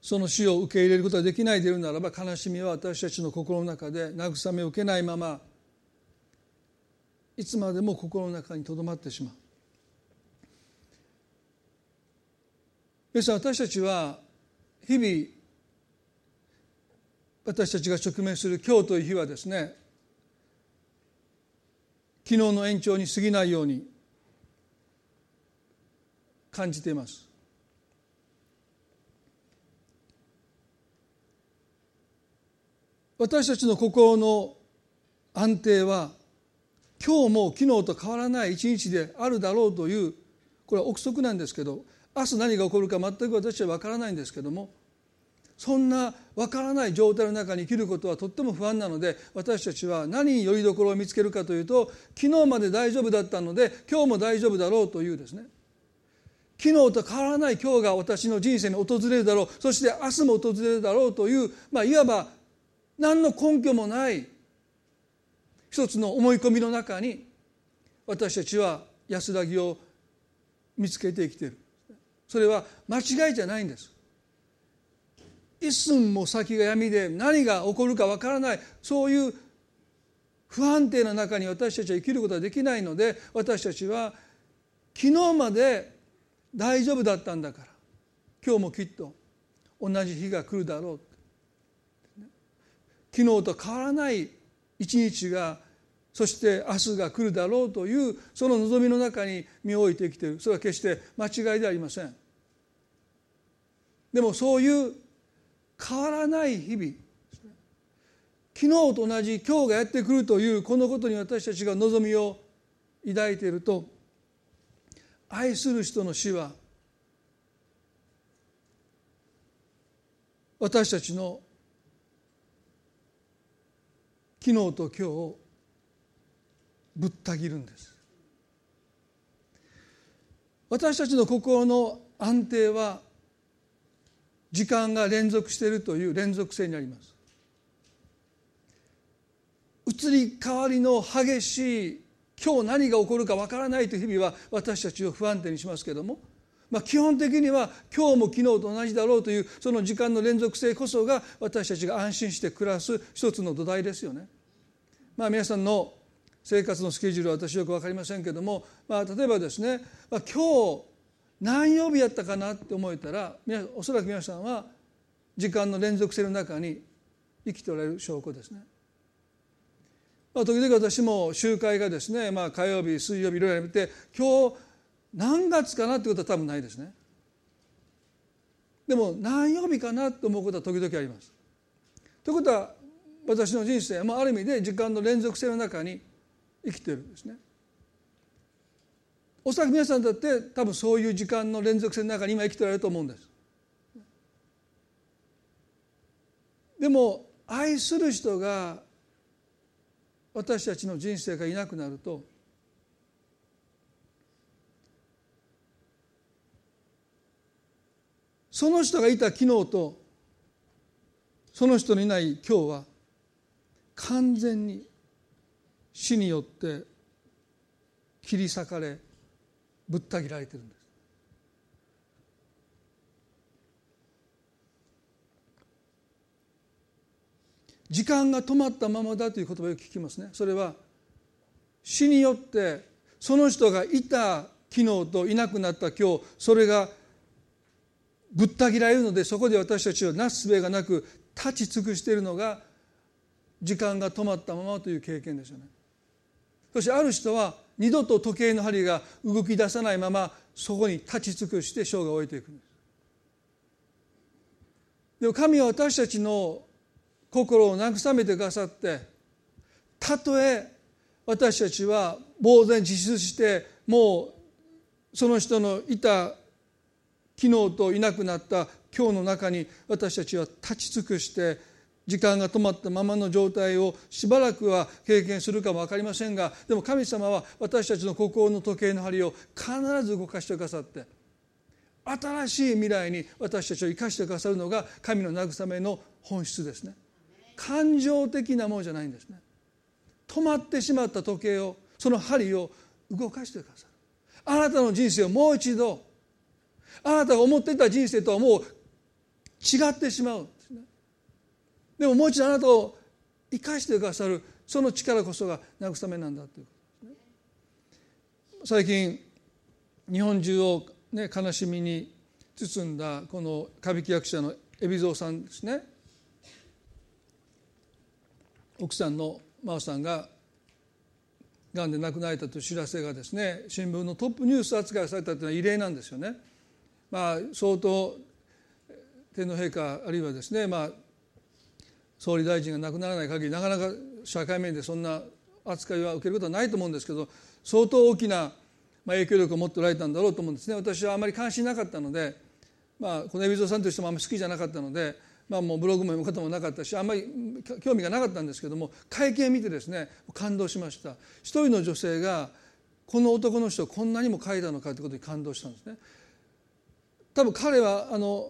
[0.00, 5.40] その死を受け入れることができないでいるならば悲しみは私たちの心の中で慰めを受けないまま
[7.36, 9.34] いつまでも心の中にとどまってしまう。
[13.14, 14.18] 皆さん私たちは
[14.86, 15.26] 日々
[17.44, 19.74] 私たちが直面する今日という日はですね
[22.24, 23.86] 昨日の延長に過ぎないように
[26.50, 27.26] 感じています。
[33.18, 34.54] 私たちの心の
[35.32, 36.10] 安定は
[37.04, 40.12] 今日も昨日と変わらない一日であるだろうという
[40.66, 44.70] これは憶測なんですけど明日何が起こるか全く私は分からないんですけども
[45.56, 55.44] そんな分からない状態の中に生きることはとっても不安なので私たちは何によりどころを見つけるかというと昨日まで大丈夫だったので今日も大丈夫だろうというですね。
[56.58, 59.48] 昨日と変わらない今日が私の人生に訪れるだろう。
[59.60, 62.28] そして明日も訪れるだろうという、まあ、いわば
[62.98, 64.26] 何の根拠もない
[65.70, 67.26] 一つの思い込みの中に
[68.06, 69.76] 私たちは安らぎを
[70.76, 71.61] 見つけて生きている。
[72.32, 73.92] それは間違いじゃないんです。
[75.60, 78.60] 一寸も先が闇で何が起こるかわからない。
[78.80, 79.34] そういう
[80.48, 84.14] 不安定な中に私たちは生きることはできないので私たちは
[84.94, 85.94] 昨日まで
[86.54, 87.66] 大丈夫だったんだから。
[88.42, 89.12] 今日もきっと
[89.78, 91.00] 同じ日が来るだろう。
[93.14, 94.30] 昨日と変わらない
[94.78, 95.58] 一日が
[96.14, 100.40] そして明日が来るだろうというその望みの中に身を置いて生きている。
[100.40, 102.21] それは決して間違いではありません。
[104.12, 104.94] でもそういう
[105.80, 106.92] 変わらない日々。
[108.54, 112.38] 昨日と同じ今日がやってくるというこのことに私たちが望みを
[113.06, 113.86] 抱いていると
[115.28, 116.52] 愛する人の死は
[120.60, 121.40] 私たちの
[124.38, 125.36] 昨日と今日を
[126.94, 127.96] ぶった切るんです。
[130.68, 133.00] 私たちの心の安定は
[134.52, 137.12] 時間が連続しているという連続性にあります
[139.86, 142.04] 移り変わりの激しい
[142.42, 146.18] 今日何が起こるかわからないという日々は私たちを不安定にしますけども、
[146.70, 154.28] まあ、基本的には今日も昨日と同じだろうというその時間の連続性こそが私たちが安心して暮らす一つの土台ですよね。
[155.16, 155.92] まあ、皆さんの
[156.42, 160.82] 生活のスケジュールは私よく分かりませんけども、まあ、例えばですね、まあ、今日
[161.42, 163.34] 何曜日やったかなって思えたら
[163.74, 164.64] おそらく皆さんは
[165.36, 166.80] 時間の連続性の中に
[167.44, 168.60] 生きておられる証拠ですね。
[170.32, 174.56] まあ、時々私も集会がですね、まあ、火曜日水曜日いろいろやめて今日
[175.12, 176.94] 何月かなってことは多分ないですね。
[178.86, 181.32] でも何曜日かなと思うことは時々あります。
[182.22, 182.72] ということは
[183.26, 186.00] 私の人生もある意味で時間の連続性の中に
[186.64, 187.34] 生きてるんですね。
[189.44, 193.28] おそらく皆さんだって多分そういう時間の連続性の中に今生きておられると思うんです。
[196.78, 198.82] でも愛する人が
[200.34, 202.24] 私たちの人生がいなくなると
[208.50, 210.00] その人がいた昨日と
[211.52, 212.84] その人のいない今日は
[213.94, 214.86] 完全に
[215.92, 216.84] 死によって
[218.22, 218.98] 切り裂かれ
[219.92, 220.82] ぶった切られてるんです。
[227.90, 230.30] 時間が止まったままだという言葉を聞きますね。
[230.32, 230.72] それは
[231.82, 232.88] 死によって
[233.20, 236.88] その人がいた昨日といなくなった今日それが
[238.32, 242.60] ぶった切られるのでそこで私たちはなすすべがなく立ち尽くしているのが
[243.62, 245.66] 時間が止まったままという経験ですよね。
[246.72, 252.72] そしてある人は二度と時計の針が動き出さないままそこに立ち尽くして生涯を終えていくんです。
[255.20, 256.62] でも神は私たちの
[257.30, 259.00] 心を慰めてくださって
[259.98, 260.70] たとえ
[261.24, 264.34] 私たちは呆然自失しても
[265.12, 266.34] うその人のいた
[267.36, 271.58] 昨日といなくなった今日の中に私たちは立ち尽くして
[272.06, 281.04] 時間が止まったままの状態をしばらくは経験するかも分かりませんがでも神様は私たちの心の時計の針を必ず動かしてくださって
[282.04, 286.94] 新しい未来に私たちを生かしてくださるのが神の慰めの本質ですね。
[287.54, 289.38] 感情的なものじゃないんですね。
[290.26, 292.70] 止まってしまった時計をその針を
[293.10, 293.92] 動かしてくださる。
[294.44, 296.02] あなたの人生をもう一度
[297.04, 298.62] あなたが思っていた人生とはもう
[299.62, 300.48] 違ってしまう。
[302.02, 302.98] でももう一度あなたを
[303.48, 309.20] 生かしてくださるその力こそが慰めなんだということですね最近
[310.10, 312.12] 日本中を、ね、悲しみに
[312.56, 315.84] 包んだこの歌舞伎役者の海老蔵さんですね
[318.80, 320.26] 奥さんの真央さんが
[321.72, 326.34] がんで亡くなられたという知らせがですね新聞のトップニュース扱いされたというのは異例なんですよね。
[327.12, 328.16] まあ、相当
[329.36, 330.90] 天皇陛下あるいはですね、まあ、
[332.22, 333.90] 総理大臣が亡くならない限りなかなか
[334.22, 335.22] 社会面でそんな
[335.64, 337.26] 扱いは受けることはないと思うんですけど
[337.64, 338.52] 相当大きな
[339.06, 342.36] 影響力を持っておられたんだろうと思うんですね私はあまり関心なかったので、
[343.00, 345.16] まあ、この海老蔵さんという人もあんまり好きじゃなかったので、
[345.48, 347.24] まあ、もうブログも読むこともなかったしあんまり
[347.82, 352.50] 興味がなかったんですけども会見を見てですね感動しました一人の女性が
[353.04, 355.96] この男の人をこんなにも書いたのかということに感動したんですね。
[357.34, 358.48] 多分彼はあの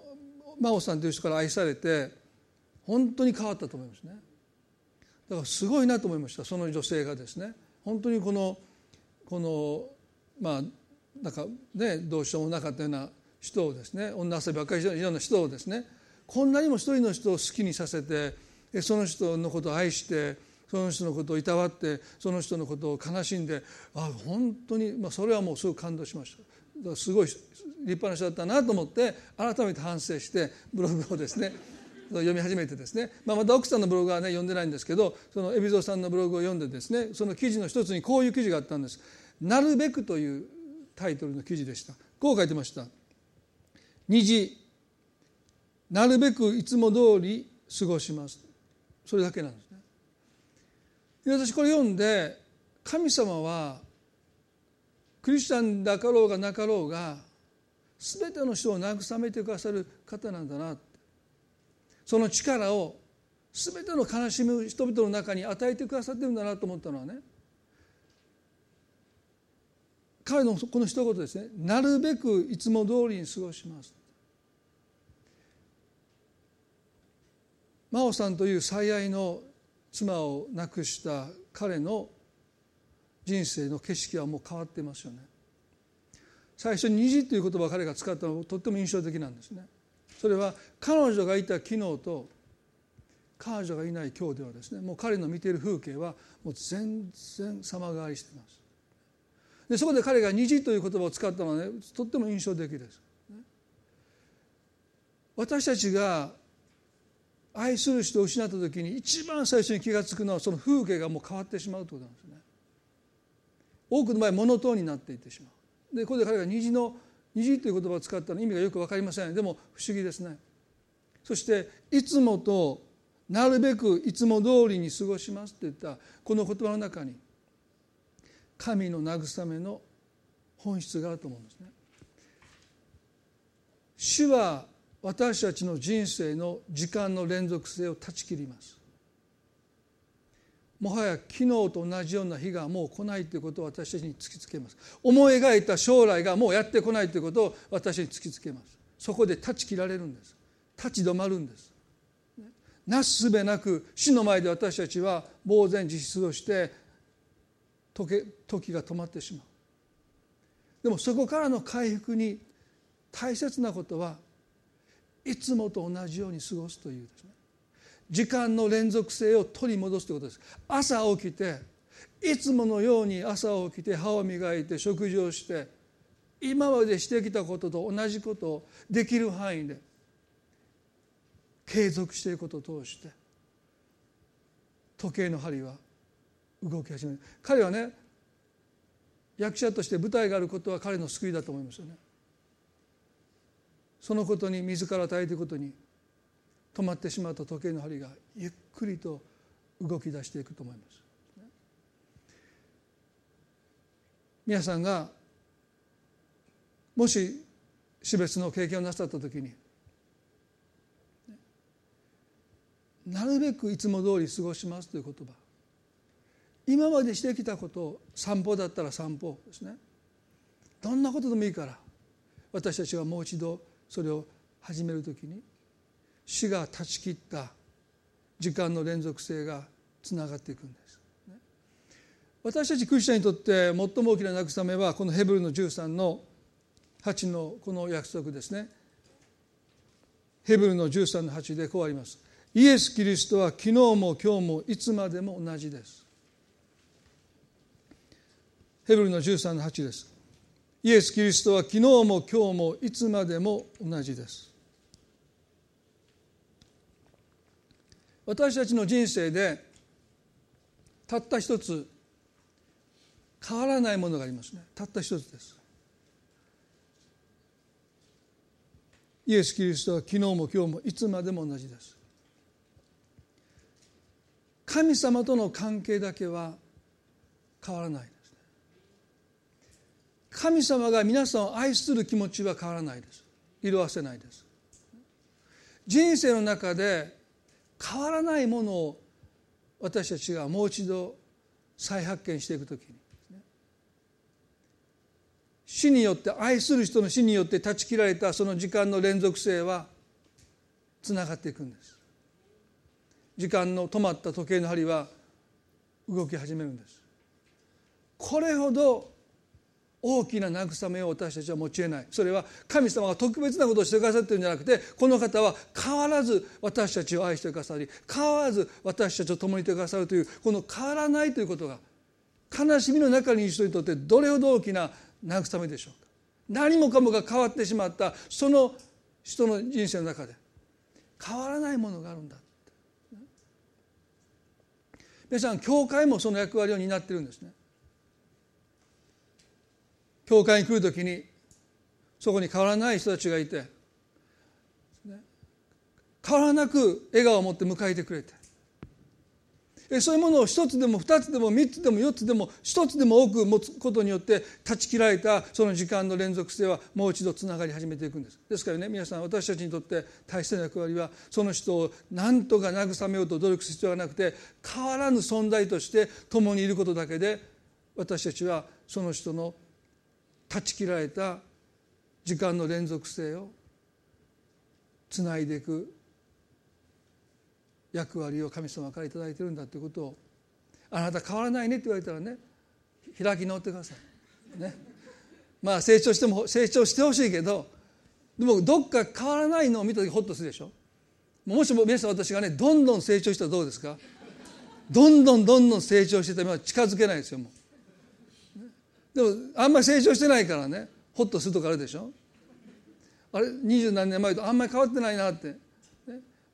[0.61, 2.21] 真央さんという人から愛されて
[2.87, 4.13] 本当に変わったと思いますね。
[5.29, 7.55] だからすごいなと思いましたその女性がですね。
[7.85, 8.59] 本当にこの
[9.27, 9.85] この
[10.41, 10.63] まあ
[11.23, 13.09] なんかねどうしようもなかったような
[13.41, 15.85] 人をですね女遊びばっかりしたような人をですね
[16.27, 18.35] こんなにも一人の人を好きにさせて
[18.83, 20.37] その人のことを愛して
[20.71, 23.63] その人のことをいたわってその人のことを悲しんで
[23.95, 26.97] あ本当に、まあ、それはもうすごく感動しました。
[26.97, 27.39] すごい立
[27.85, 31.53] 派な人だったなと思って改めて反省してブログをですね
[32.19, 39.01] 読み始めてですね、まあ、また奥さんのブログはね読んでないんですけどその海老蔵さんのブログを読んでですねその記事の一つにこういう記事があったんです
[39.41, 40.47] 「なるべく」という
[40.95, 41.95] タイトルの記事でした。
[42.19, 42.87] こう書いてました
[44.09, 44.57] 「虹
[45.91, 48.39] なるべくいつも通り過ごします」
[49.05, 49.79] それだけなんですね。
[51.25, 52.41] 私これ読んで
[52.85, 53.81] 神様は
[55.21, 57.17] クリスチャンだかろうがなかろうが
[57.99, 60.77] 全ての人を慰めてくださる方なんだな。
[62.13, 62.97] その力を
[63.55, 67.15] 全ての悲しむ人々の中に与えてくださってるんだなと思ったのはね
[70.23, 71.49] 彼のこの一言ですね。
[71.57, 73.95] なるべくいつも通りに過ごします。
[77.91, 79.41] 真央さんという最愛の
[79.91, 82.11] 妻を亡くした彼の
[83.25, 85.19] 人生の景色はもう変わってますよね。
[86.59, 89.67] 最初に「虹」という言葉を彼が使ったのはとっても印象的なんですね。
[90.23, 92.29] それは彼女がいた昨日と
[93.37, 96.15] 彼女がいない今日ではですねもう彼の見ている風景は
[96.45, 98.61] もう全然様変わりしています。
[99.69, 103.01] でそこで彼が「虹」という言葉を使ったのはねとっても印象的です。
[105.35, 106.31] 私たちが
[107.53, 112.41] 愛する人を失った時に一番最初に気が付くのはその風景がもう変わってしまうということなんですね。
[113.91, 115.49] 多くの場合モノトーンになっていってしま
[115.93, 115.97] う。
[115.97, 116.97] でここで彼が虹の
[117.35, 119.35] 虹という言葉を使ったの意味がよく分かりません。
[119.35, 120.39] でも不思議ですね。
[121.23, 122.83] そしていつもと
[123.29, 127.17] なるべくいつも通りに過ごしますって言ったこの言葉の中に
[128.59, 129.81] 神の慰めの
[130.57, 131.67] 本質があると思うんですね。
[133.97, 134.67] 主は
[135.01, 138.82] 私たちの人生の時間の連続性を断ち切ります。
[140.83, 144.77] もはや昨日と同じような日がもう来ないということを私たちに突きつけます。
[145.01, 148.77] 思い描いた将来がもうやってこないということを私に突きつけます。
[148.99, 150.35] そこで断ち切られるんです。
[150.77, 151.73] 立ち止まるんです。
[152.85, 156.73] なすすべなく死の前で私たちは呆然自失をして
[157.95, 159.43] 時時が止まってしまう。
[160.83, 162.41] でもそこからの回復に
[163.13, 164.17] 大切なことは
[165.25, 167.31] いつもと同じように過ごすというですね。
[168.13, 170.41] 時間の連続性を取り戻すということです。
[170.69, 171.61] 朝起きて
[172.23, 175.67] いつものように朝起きて歯を磨いて食事をして
[176.39, 179.81] 今までしてきたことと同じことをできる範囲で
[181.65, 183.09] 継続していくことを通して
[184.99, 185.73] 時計の針は
[186.63, 187.21] 動き始める。
[187.41, 187.93] 彼はね
[189.39, 191.97] 役者として舞台があることは彼の救いだと思いますよね。
[194.03, 195.73] そのことに自ら与えていくことに
[196.75, 199.21] 止まってしまった時計の針がゆっくりと
[199.81, 201.03] 動き出していくと思います。
[204.47, 205.09] 皆さんが
[206.97, 207.45] もし
[208.03, 209.53] 死別の経験をなさった時に
[213.07, 215.33] なるべくいつも通り過ごしますという言葉。
[216.67, 219.77] 今までしてきたことを散歩だったら散歩ですね。
[220.81, 221.79] どんなことでもいいから
[222.53, 224.27] 私たちがもう一度それを
[224.61, 225.41] 始める時に
[226.27, 227.53] 死が断ち切った
[228.39, 229.63] 時間の連続性が
[230.03, 230.99] つながっていくんです。
[232.43, 236.21] 私たちクリスチャンにとって最も大きな慰めはこのヘブルの13の
[237.05, 238.69] 8のこの約束ですね。
[240.45, 242.19] ヘブルの13の8でこうあります。
[242.55, 246.05] イエス・キリストは昨日も今日もいつまでも同じです。
[248.87, 250.13] ヘブルの13の8です。
[250.83, 254.52] イエス・キリストは昨日も今日もいつまでも同じです。
[258.25, 259.65] 私たちの人生で
[261.07, 261.89] たった一つ
[263.47, 264.63] 変わらないものがありますね。
[264.75, 265.59] たった一つです。
[269.27, 271.97] イエス・キリストは昨日も今日もいつまでも同じです。
[274.65, 276.55] 神様との関係だけは
[277.65, 278.39] 変わらないですね。
[280.31, 283.25] 神様が皆さんを愛する気持ちは変わらないです。
[283.63, 284.45] 色あせないです。
[285.87, 287.22] 人生の中で
[287.91, 289.01] 変わらないものを
[289.81, 291.17] 私たちがもう一度
[291.77, 292.95] 再発見していくときに。
[295.67, 299.87] 死によって愛する人の死によって断ち切られたその時間の連続性は
[301.03, 301.99] つながっていくんです。
[303.37, 305.09] 時間の止まった時計の針は
[306.09, 307.03] 動き始めるんです。
[308.19, 309.12] これほど
[310.05, 312.07] 大きな慰めを私たちは持ち得ない。
[312.11, 321.79] それは神様が特別なことをしてくださってるんじゃなくてこの方は変わらず私たちを愛してくださり変わらず私たちを共にいてくださるというこの変わらないということが
[322.59, 324.91] 悲しみの中にいる人にとってどれほど大きな
[325.25, 326.09] 慰めでしょうか。
[326.49, 328.75] 何もかもが変わってしまったその
[329.23, 330.35] 人の人生の中で
[331.25, 332.37] 変わらないものがあるんだ
[335.31, 337.53] 皆さん教会もその役割を担ってるんですね。
[340.33, 341.25] 教会に来る時に
[342.19, 343.65] そこに変わらない人たちがいて
[346.27, 348.33] 変わらなく笑顔を持って迎えてくれて。
[350.01, 358.41] そういうものを一つでも二つでも三つでも四つでも一つでも多く持つことによって断ち切られたその時間の連続性はもう一度つながり始めていくんです。
[358.49, 364.35] ですからね皆さん私たちにとって大切な役割はその人を何とか慰めようと努力する必要がなくて
[364.67, 367.39] 変わらぬ存在として共にいることだけで
[367.95, 369.55] 私たちはその人の
[370.53, 371.39] 断ち切られた
[372.25, 373.49] 時間の連続性を
[375.09, 375.91] つないでいく
[377.91, 380.17] 役割を神様から頂いてるんだということを
[380.91, 382.37] あなた変わらないねって言われたらね
[383.23, 383.95] 開き直ってくださ
[384.57, 384.61] い。
[384.61, 384.75] ね、
[385.63, 387.67] まあ成長しても成長してほしいけど
[388.39, 390.71] でもどっか変わらないのを見た時ホッとするでしょ。
[391.47, 393.97] もしも皆さん私がねどんどん成長したらどうですか？
[394.91, 397.62] どんどんどんどん成長してたら近づけないですよもう。
[399.15, 400.89] でもあんまり成長してないからね。
[401.15, 402.11] ホッとするとかあるでしょ？
[403.33, 405.57] あれ二十何年前とあんまり変わってないなって。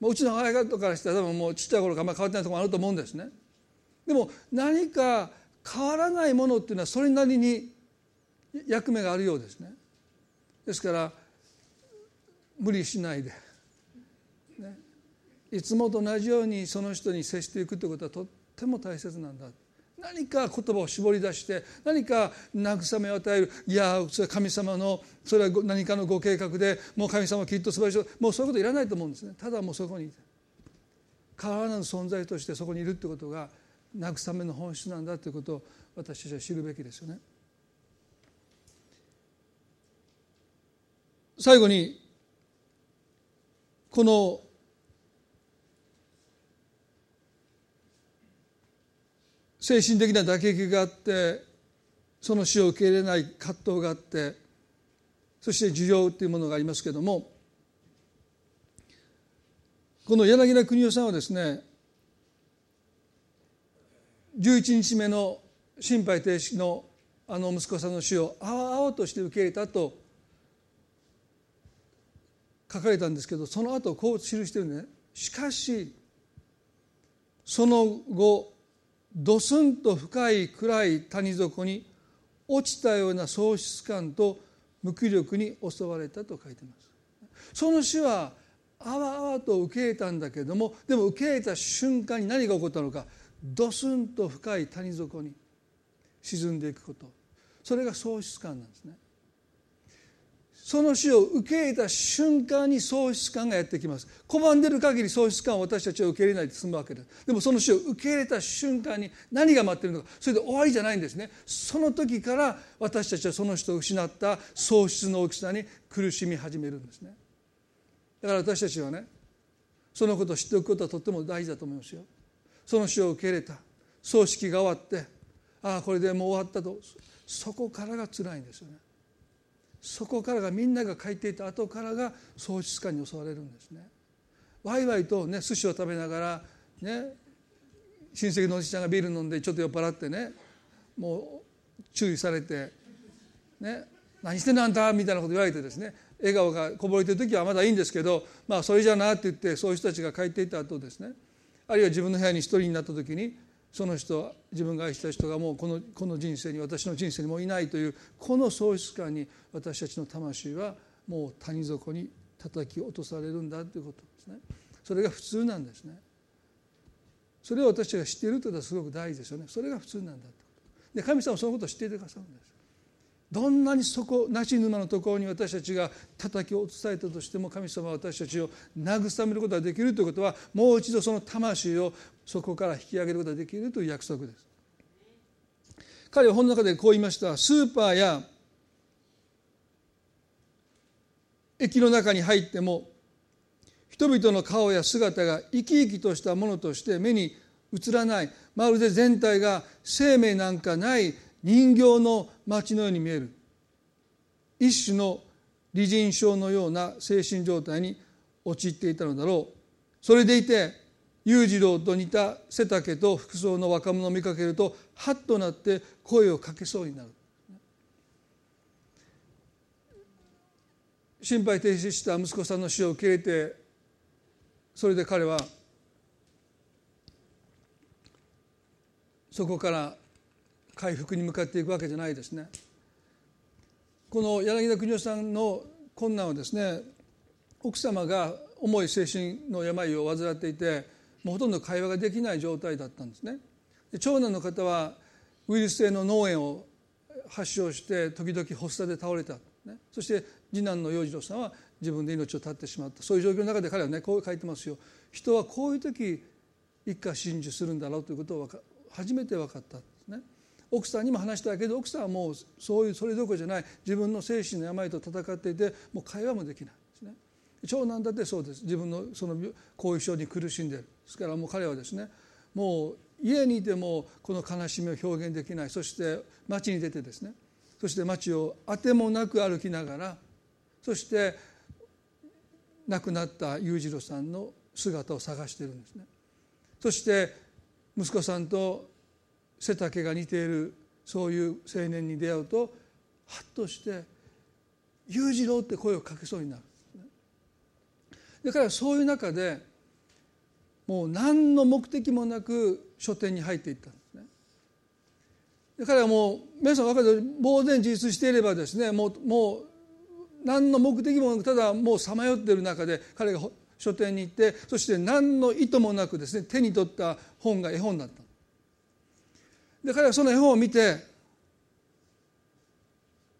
[0.00, 3.28] うちの母親からしたら多分もうちっちゃい頃からあんまり変わってないところもあると思うんですね。
[4.06, 5.30] でも何か
[5.68, 7.72] 変わらないものっていうのはそれなりに
[8.66, 9.72] 役目があるようですね。
[10.64, 11.12] ですから
[12.60, 13.30] 無理しないで、
[14.58, 14.78] ね、
[15.50, 19.46] いつもと同じようにその人に接していくということはとっても大切なんだ。
[20.00, 30.10] 何か言葉を絞り出して何か慰めを与えるいやそれは神様のそれは何かのご計画でもう神様はきっと素晴らしいもうそういうこといらないと思うんですねただもうそこに
[31.40, 33.48] 変わらぬ存在としてそこにいるってことが
[33.96, 35.62] 慰めの本質なんだということを
[35.96, 37.18] 私たちは知るべきですよね。
[41.40, 42.00] 最後に
[43.90, 44.40] この
[49.68, 51.44] 精神的な打撃があって
[52.22, 54.34] その死を受け入れない葛藤があって
[55.42, 57.30] そして需要というものがありますけれども
[60.06, 61.60] この柳田邦夫さんはですね
[64.40, 65.36] 11日目の
[65.78, 66.86] 心肺停止の
[67.26, 69.92] あの息子さんの死をあわあわとして受け入れたと
[72.72, 74.86] 書かれたんですけどその後こう記してるね。
[75.12, 75.94] しかし
[77.44, 78.56] その後
[79.14, 81.86] ドスンと深い暗い谷底に
[82.46, 84.38] 落ちたような喪失感と
[84.82, 86.90] 無気力に襲われたと書いてます。
[87.52, 88.32] その死は
[88.80, 93.06] あわあわと受け入れたんだけれどもでも受け入れた瞬間に何が起こったのか。
[93.42, 95.32] ドスンと深い谷底に
[96.22, 97.06] 沈んでいくこと。
[97.62, 98.94] それが喪失感なんですね。
[100.68, 104.06] その死を受け入れた瞬間に喪失感がやってきます。
[104.28, 107.24] 拒んでる限り喪失感を私たちは受け入れないで済むわけです。
[107.24, 110.08] でもその死を受け入れた瞬間に何が待ってるのか。
[110.20, 111.30] それで終わりじゃないんですね。
[111.46, 117.16] その時から私たちはその人を失った喪失の大きさに苦しみ始めるんですね。
[118.20, 119.06] だから私たちはね
[119.94, 122.02] そのことを知っておくことはとっても大事だと思いますよ。
[122.66, 123.54] その死を受け入れた。
[124.02, 125.06] 葬式が終わって
[125.62, 126.76] ああこれでもう終わったと。
[127.26, 128.74] そこからが辛いんですよね。
[129.80, 133.88] そこからがみんなが書いていた後からが喪失感に襲われるんですね。
[134.64, 136.42] ワイワイとね寿司を食べながら
[136.82, 137.14] ね
[138.12, 140.32] 親戚のおじちゃんがビール飲んでちょっと酔っ払ってね
[140.98, 141.42] も
[141.78, 142.72] う注意されて
[143.60, 143.84] ね
[144.22, 151.12] 何してんのあんたみたいなこと言われてですね笑顔がこぼれてる時はまだいいんですけどまあそれじゃなって言ってそういう人たちが帰っていった後ですね
[151.68, 153.38] あるいは自分の部屋に一人になった時に
[153.72, 160.74] その人自分が愛した人がもうこのこの人生に私の人生にもいないというこの喪失感に私たちの魂は
[161.06, 164.36] もう谷底に叩き落とされるんだということですね。
[164.84, 165.98] それが普通なんですね。
[167.42, 169.44] それを私たちが知っているというのはすごく大事ですよね。
[169.48, 170.34] それが普通なんだと。
[170.94, 172.48] で神様はそのことを知っていてくださるんです。
[173.30, 178.48] どんなに底なし沼のところに私たちが叩き落とされたとしても神様は私たちを
[178.78, 181.92] 慰めることができるということはもう一度その魂を
[182.28, 184.44] そこから引き上げることができるという約束です。
[186.10, 187.38] 彼は本の中でこう言いました。
[187.38, 188.22] スーパーや
[191.58, 192.90] 駅の中に入っても
[193.88, 197.34] 人々の顔や姿が生き生きとしたものとして目に
[197.72, 198.30] 映らない。
[198.54, 203.32] まるで全体が生命なんかない人形の町のように見える。
[204.60, 205.22] 一種の
[205.72, 207.98] 理人症のような精神状態に
[208.44, 209.58] 陥っていたのだろう。
[210.02, 210.77] それでいて
[211.28, 217.10] 裕次郎と似た背丈と服装の若者を見かけるとハッとなって声をかけそうになる
[221.20, 223.56] 心肺停止した息子さんの死を受け入れて
[224.74, 225.38] それで彼は
[229.30, 229.94] そこから
[230.74, 232.48] 回復に向かっていくわけじゃないですね。
[234.08, 235.62] この柳田邦夫さんの
[235.94, 236.80] 困難はですね
[237.62, 240.96] 奥様が重い精神の病を患っていて
[241.28, 243.36] もうほとんど会話ができない状態だったんですね。
[243.92, 244.94] で長男の方は
[245.46, 246.66] ウイルス性の脳炎を
[247.28, 249.34] 発症して時々発作で倒れた、
[249.66, 251.52] ね、そして次男の洋次郎さんは
[251.82, 253.02] 自分で命を絶ってしまった。
[253.02, 254.78] そういう状況の中で彼はねこう書いてますよ。
[255.12, 256.24] 人はこういう時
[256.86, 258.48] 一家心中するんだろうということを
[258.90, 260.20] 初めて分かったんですね。
[260.70, 263.64] 奥さんにも話したけど奥さんはもうそういうそれどころじゃない。
[263.84, 267.12] 自分の精神の病と戦っていてもう会話もできないですね。
[267.66, 268.62] 長男だってそうです。
[268.62, 269.36] 自分のその
[269.76, 270.88] 後遺症に苦しんでる。
[271.08, 272.10] ですからもう彼はですね
[272.54, 275.70] もう家にいてもこの悲しみを表現できない。
[275.70, 277.32] そして街に出てですね。
[277.80, 280.16] そして街をあてもなく歩きながら
[280.82, 281.34] そして
[282.86, 286.04] 亡くなった裕次郎さんの姿を探しているんですね。
[286.78, 287.34] そして
[287.96, 288.90] 息子さんと
[289.58, 290.74] 背丈が似ている
[291.06, 292.74] そういう青年に出会うと
[293.26, 294.04] ハッとして
[295.08, 296.62] 「裕次郎」って声をかけそうになる
[298.44, 299.67] だからそういう中で
[300.88, 304.22] もう何の目的もなく書店に入っていったんですね。
[305.78, 309.66] で彼はもう皆さん分かるように呆然自立していればですねもうもう
[310.44, 313.40] 何の目的もなくただもうさまよっている中で彼が
[313.76, 318.22] 書店に行ってそして何の意図もなくですね手に取った本が絵本だった
[319.84, 320.96] で彼はその絵本を見て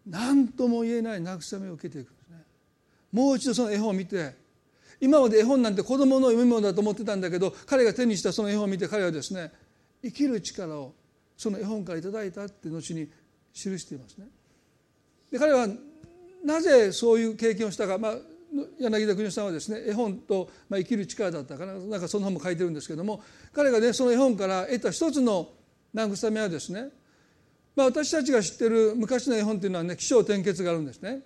[0.07, 2.37] 何とも言えない慰めを受けていくんですね
[3.11, 4.35] もう一度その絵本を見て
[5.01, 9.51] 今まで絵本なんて子供の読み物だと思ってたんだけど彼が手にしたその絵本を見て彼はですね
[10.03, 10.93] 生きる力を
[11.37, 13.07] その絵本から頂いたって後に
[13.53, 14.27] 記していますね。
[15.31, 15.67] で彼は
[16.43, 18.15] なぜそういう経験をしたか、まあ、
[18.79, 23.21] 柳田邦さんはですね絵本と、まあ、生きる力だったかななんかその本も書いてるんですけども
[23.53, 25.49] 彼がねその絵本から得た一つの
[25.93, 26.89] 慰めはですね、
[27.75, 31.19] まあ、私たちが知ってる昔の絵本っていうのはね起承転結があるんですね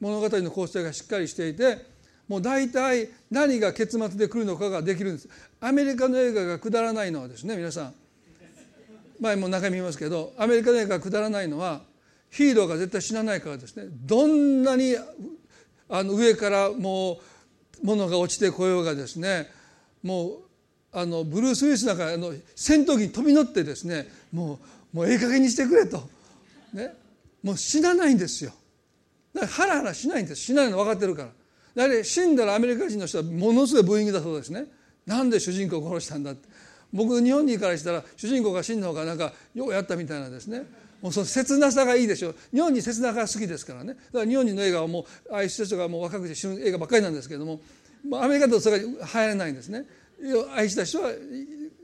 [0.00, 1.97] 物語の構成がしっかりしていて
[2.28, 5.28] もう大体何が結末で来るのかができるんです。
[5.60, 7.94] アメリカの映画がくだらないのはですね皆さん。
[9.20, 11.80] 前も中身見ますけどアメリカの映画がくだらないのは
[12.30, 13.88] ヒーローが絶対死なないからですね。
[13.90, 14.94] どんなに
[15.88, 17.18] あの上からもう
[17.82, 19.50] 物が落ちてこようがですね
[20.02, 20.38] もう
[20.92, 24.58] あのブルース・ウィスなんかあの戦闘機に飛び乗ってですねも
[24.92, 26.08] うもうええ加減にしてくれと、
[26.72, 26.94] ね、
[27.42, 28.52] もう死なないんですよ。
[29.34, 30.42] だからハラハラしないんです。
[30.42, 31.28] 死なないの分かってるから。
[31.78, 34.66] やはり死んだらアメリカ人の人はものすごいブーイングだそうですね。
[35.06, 36.48] なんで主人公を殺したんだって。
[36.92, 40.64] 僕日本にからしたら主人公が死んだ方がなんかようやったみたいなですね。
[41.00, 42.34] もうその切なさがいいでしょう。
[42.52, 43.94] 日本に切なさが好きですからね。
[43.94, 47.60] だから日本人の映画はもうああいう人がもう若くて死ぬ映画ばっかりなんですけども。
[48.12, 49.84] アメリカだとそれが流行らないんですね。
[50.56, 51.12] 愛した人は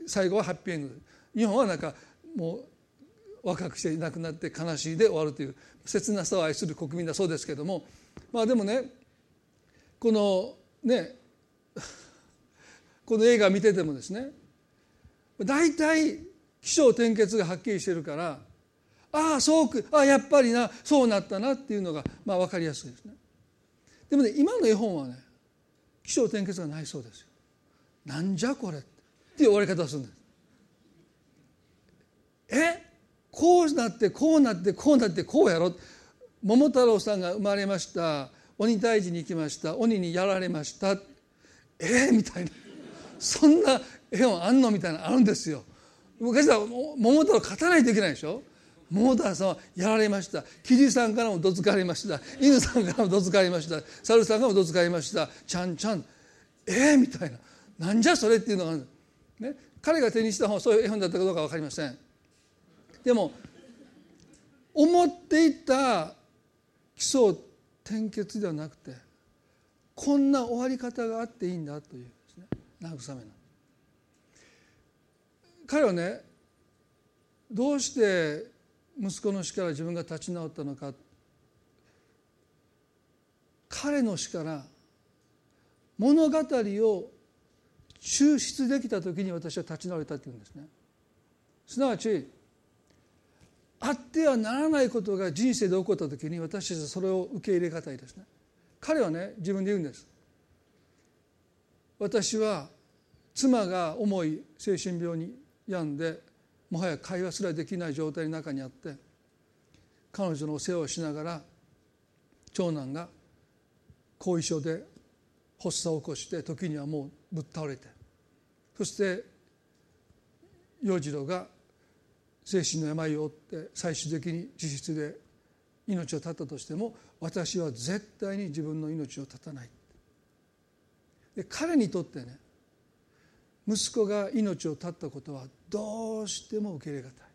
[0.07, 0.95] 最後はハッピーエンド。
[1.39, 1.95] 日本はなんか
[2.35, 2.55] も
[3.43, 7.85] う若くしていなくなって悲しいで終わるという切なさを愛する国民だそうですけども。
[8.33, 8.83] まあでもね
[10.05, 10.53] この
[10.83, 11.15] ね
[13.07, 14.29] この映画見ててもですね
[15.39, 16.19] 大体
[16.61, 18.39] 起承転結がはっきりしてるから
[19.11, 23.15] ああそうくああやっぱりなそうなったなっていうのがまあ分かりやすいですね。
[24.07, 25.17] でもね今の絵本はね
[26.03, 27.27] 起承転結がないそうですよ。
[28.05, 28.81] なんじゃこれっ
[29.35, 30.13] ていう終わり方をするんです。
[32.49, 32.83] え？
[33.31, 35.75] こうなってこうなってこうなってこうやろ？
[36.43, 39.75] 桃太郎さんが生まれました鬼退治に行きました。
[39.75, 40.91] 鬼にやられました。
[40.91, 40.97] え
[41.79, 42.51] えー、みたいな。
[43.19, 43.81] そんな
[44.11, 45.63] 絵本あんのみたいなあるんですよ。
[46.19, 48.41] 昔は桃太郎勝たないといけないでしょ。
[48.89, 50.43] 桃太郎さんはやられました。
[50.63, 52.21] キジさんからもどつかれました。
[52.39, 53.81] 犬さんからもどつかれました。
[54.03, 55.29] 猿さんからもどつかれました。
[55.45, 56.05] ちゃんちゃん。
[56.67, 57.37] ええー、みたいな。
[57.87, 58.87] なんじゃそれっていうのがある。
[59.39, 61.97] ね、彼が手にした本そういう絵本だったかどうか分かりません。
[63.03, 63.31] でも
[64.73, 66.13] 思っていた
[66.95, 67.35] 基礎
[67.85, 68.91] 転結ではなくて
[69.93, 72.47] こんな終わり方があっていいんだというですね。
[72.81, 73.31] 慰めな
[75.67, 76.21] 彼はね
[77.51, 78.47] どうして
[78.99, 80.93] 息子の死から自分が立ち直ったのか。
[83.67, 84.63] 彼の死から
[85.97, 87.11] 物語を
[87.99, 90.67] 抽出できた時に私は立ち直れたっていうんですね。
[91.67, 92.29] すなわち
[93.79, 98.23] あってはならないことが人生で起こった時に私たちはそれを受け入れがたいですね。
[98.79, 100.07] 彼はね自分で言うんです。
[101.99, 102.69] 私は
[103.33, 105.33] 妻が重い精神病に
[105.67, 106.19] 病んで
[106.69, 108.95] もはや会話すらできない状態の中にあって
[110.11, 111.41] 彼女のお世話をしながら
[112.53, 113.09] 長男が
[114.17, 114.83] 後遺症で
[115.61, 117.87] 発作を起こして時にはもうぶっ倒れて
[118.77, 119.23] そして
[120.83, 121.47] 洋次郎が
[122.45, 125.15] 精神の病を負って最終的に自室で
[125.87, 129.69] 命を絶ったとしても私は絶対に自分の命を絶たない。
[131.35, 132.37] で彼にとってね
[133.67, 137.27] 息子が命を絶ったことはどうしても受け入れがたい。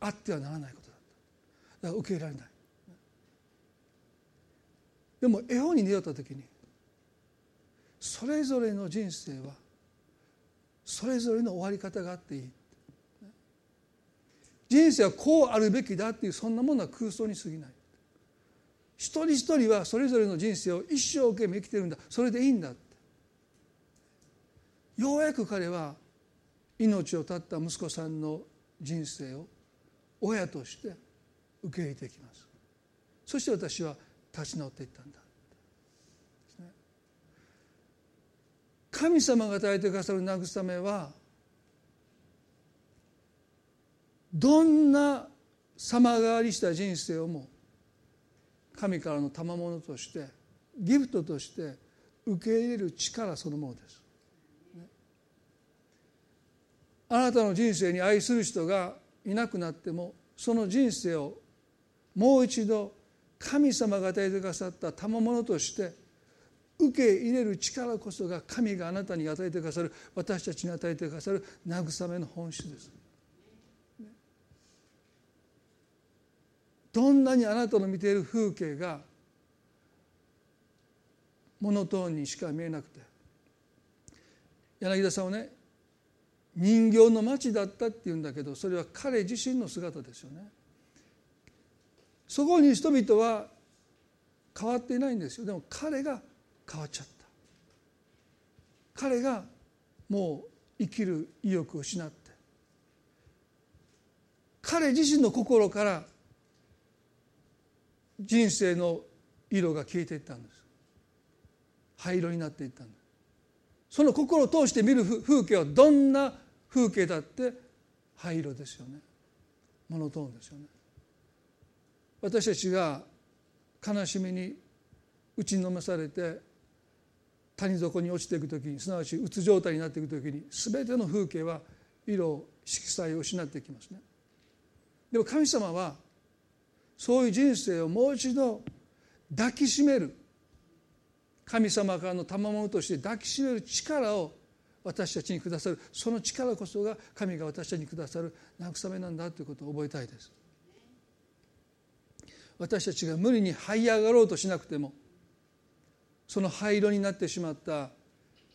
[0.00, 0.98] あってはならないことだっ
[1.82, 1.86] た。
[1.88, 2.48] だから受け入れられない。
[5.20, 6.42] でも絵本に出会った時に
[8.00, 9.52] それぞれの人生は
[10.84, 12.50] それぞれの終わり方があっていい。
[14.68, 17.70] 人生はこうあるべきだっていうそんなものは空想に過ぎない。
[18.96, 21.96] 一人一人はそれぞれの人生を一生懸命生きてるんだ。
[22.08, 22.72] それでいいんだ
[24.96, 25.94] ようやく彼は
[26.78, 28.40] 命を絶った息子さんの
[28.80, 29.46] 人生を
[30.20, 30.94] 親として
[31.62, 32.46] 受け入れていきます。
[33.26, 33.96] そして私は
[34.32, 35.18] 立ち直っていったんだ。
[38.90, 41.10] 神様が与えてくださる慰めは
[44.34, 45.28] どんな
[45.76, 47.46] 様変わりした人生をも
[48.76, 50.26] 神からの賜物として
[50.76, 51.76] ギフトとして
[52.26, 54.02] 受け入れる力そのものです
[57.08, 61.34] あなたの人生に愛する人がいなくなってもその人生を
[62.16, 62.92] もう一度
[63.38, 65.92] 神様が与えてくださった賜物として
[66.78, 73.03] 受け入れる力こそが神があなたに与えてくださる私たちに与えてくださる慰めの本質です。
[76.94, 79.00] どんなにあなたの見ている風景が
[81.60, 83.00] モノトーンにしか見えなくて
[84.78, 85.50] 柳田さんはね
[86.54, 90.48] 人形の町だったっていうんだけどそれは彼自身の姿ですよね。
[92.28, 93.48] そこに人々は
[94.56, 95.46] 変わっていないんですよ。
[95.46, 96.22] でも彼が
[96.70, 97.24] 変わっちゃった。
[98.94, 99.42] 彼が
[100.08, 100.44] も
[100.78, 102.30] う生きる意欲を失って。
[104.62, 106.04] 彼自身の心から
[108.20, 109.00] 人生の
[109.50, 110.64] 色が消えていったんです。
[111.96, 113.04] 灰色になっていったんです
[113.88, 116.34] その心を通して見る風景はどんな
[116.68, 117.52] 風景だって
[118.16, 118.98] 灰色ですよね。
[119.88, 120.64] モノトーンですよね。
[122.20, 123.02] 私たちが
[123.86, 124.56] 悲しみに
[125.36, 126.40] 打ちのめされて
[127.56, 131.60] 谷底に落ちていく時にすなわちうつ状態になっていく時に全ての風景は
[132.06, 134.00] 色色彩を失っていきますね。
[135.12, 135.94] でも神様は
[136.96, 138.62] そういう人生をもう一度
[139.36, 140.16] 抱きしめる。
[141.44, 144.32] 神様からの賜物として抱きしめる力を
[144.82, 145.78] 私たちにくださる。
[145.92, 148.34] その力こそが神が私たちにくださる。
[148.60, 150.32] 慰めなんだということを覚えたいです。
[152.58, 154.92] 私たちが無理に這い上がろうとしなくても
[156.26, 157.90] その灰色になってしまった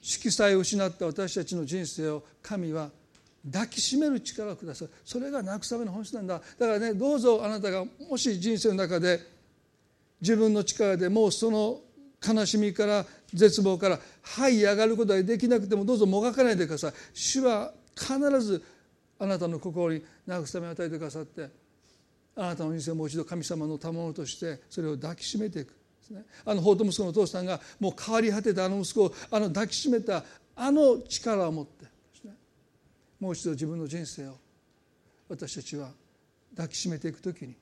[0.02, 2.90] 色彩を失った私たちの人生を神は
[3.46, 6.42] 抱きしめる力をくださるそれが慰めの本質なんだ。
[6.58, 9.20] だからねどうぞあなたがもし人生の中で
[10.22, 11.80] 自分の力でもうその
[12.26, 16.94] 悲しみから絶望から這い上がることができなくてもどうぞもがかないでください。
[17.14, 18.64] 主は必ず
[19.20, 21.50] あなたの心に慰めを与えてくださって
[22.36, 25.74] あなたの人生をもう一度神様の賜物としてそれを抱きしめていく
[26.46, 30.24] あの法と息子のお父さんがもう変わり果てたあの息子をあの抱きしめた
[30.56, 31.79] あの力を持って
[33.20, 34.38] もう一度自分の人生を
[35.28, 35.90] 私たちは
[36.56, 37.56] 抱きしめていくときに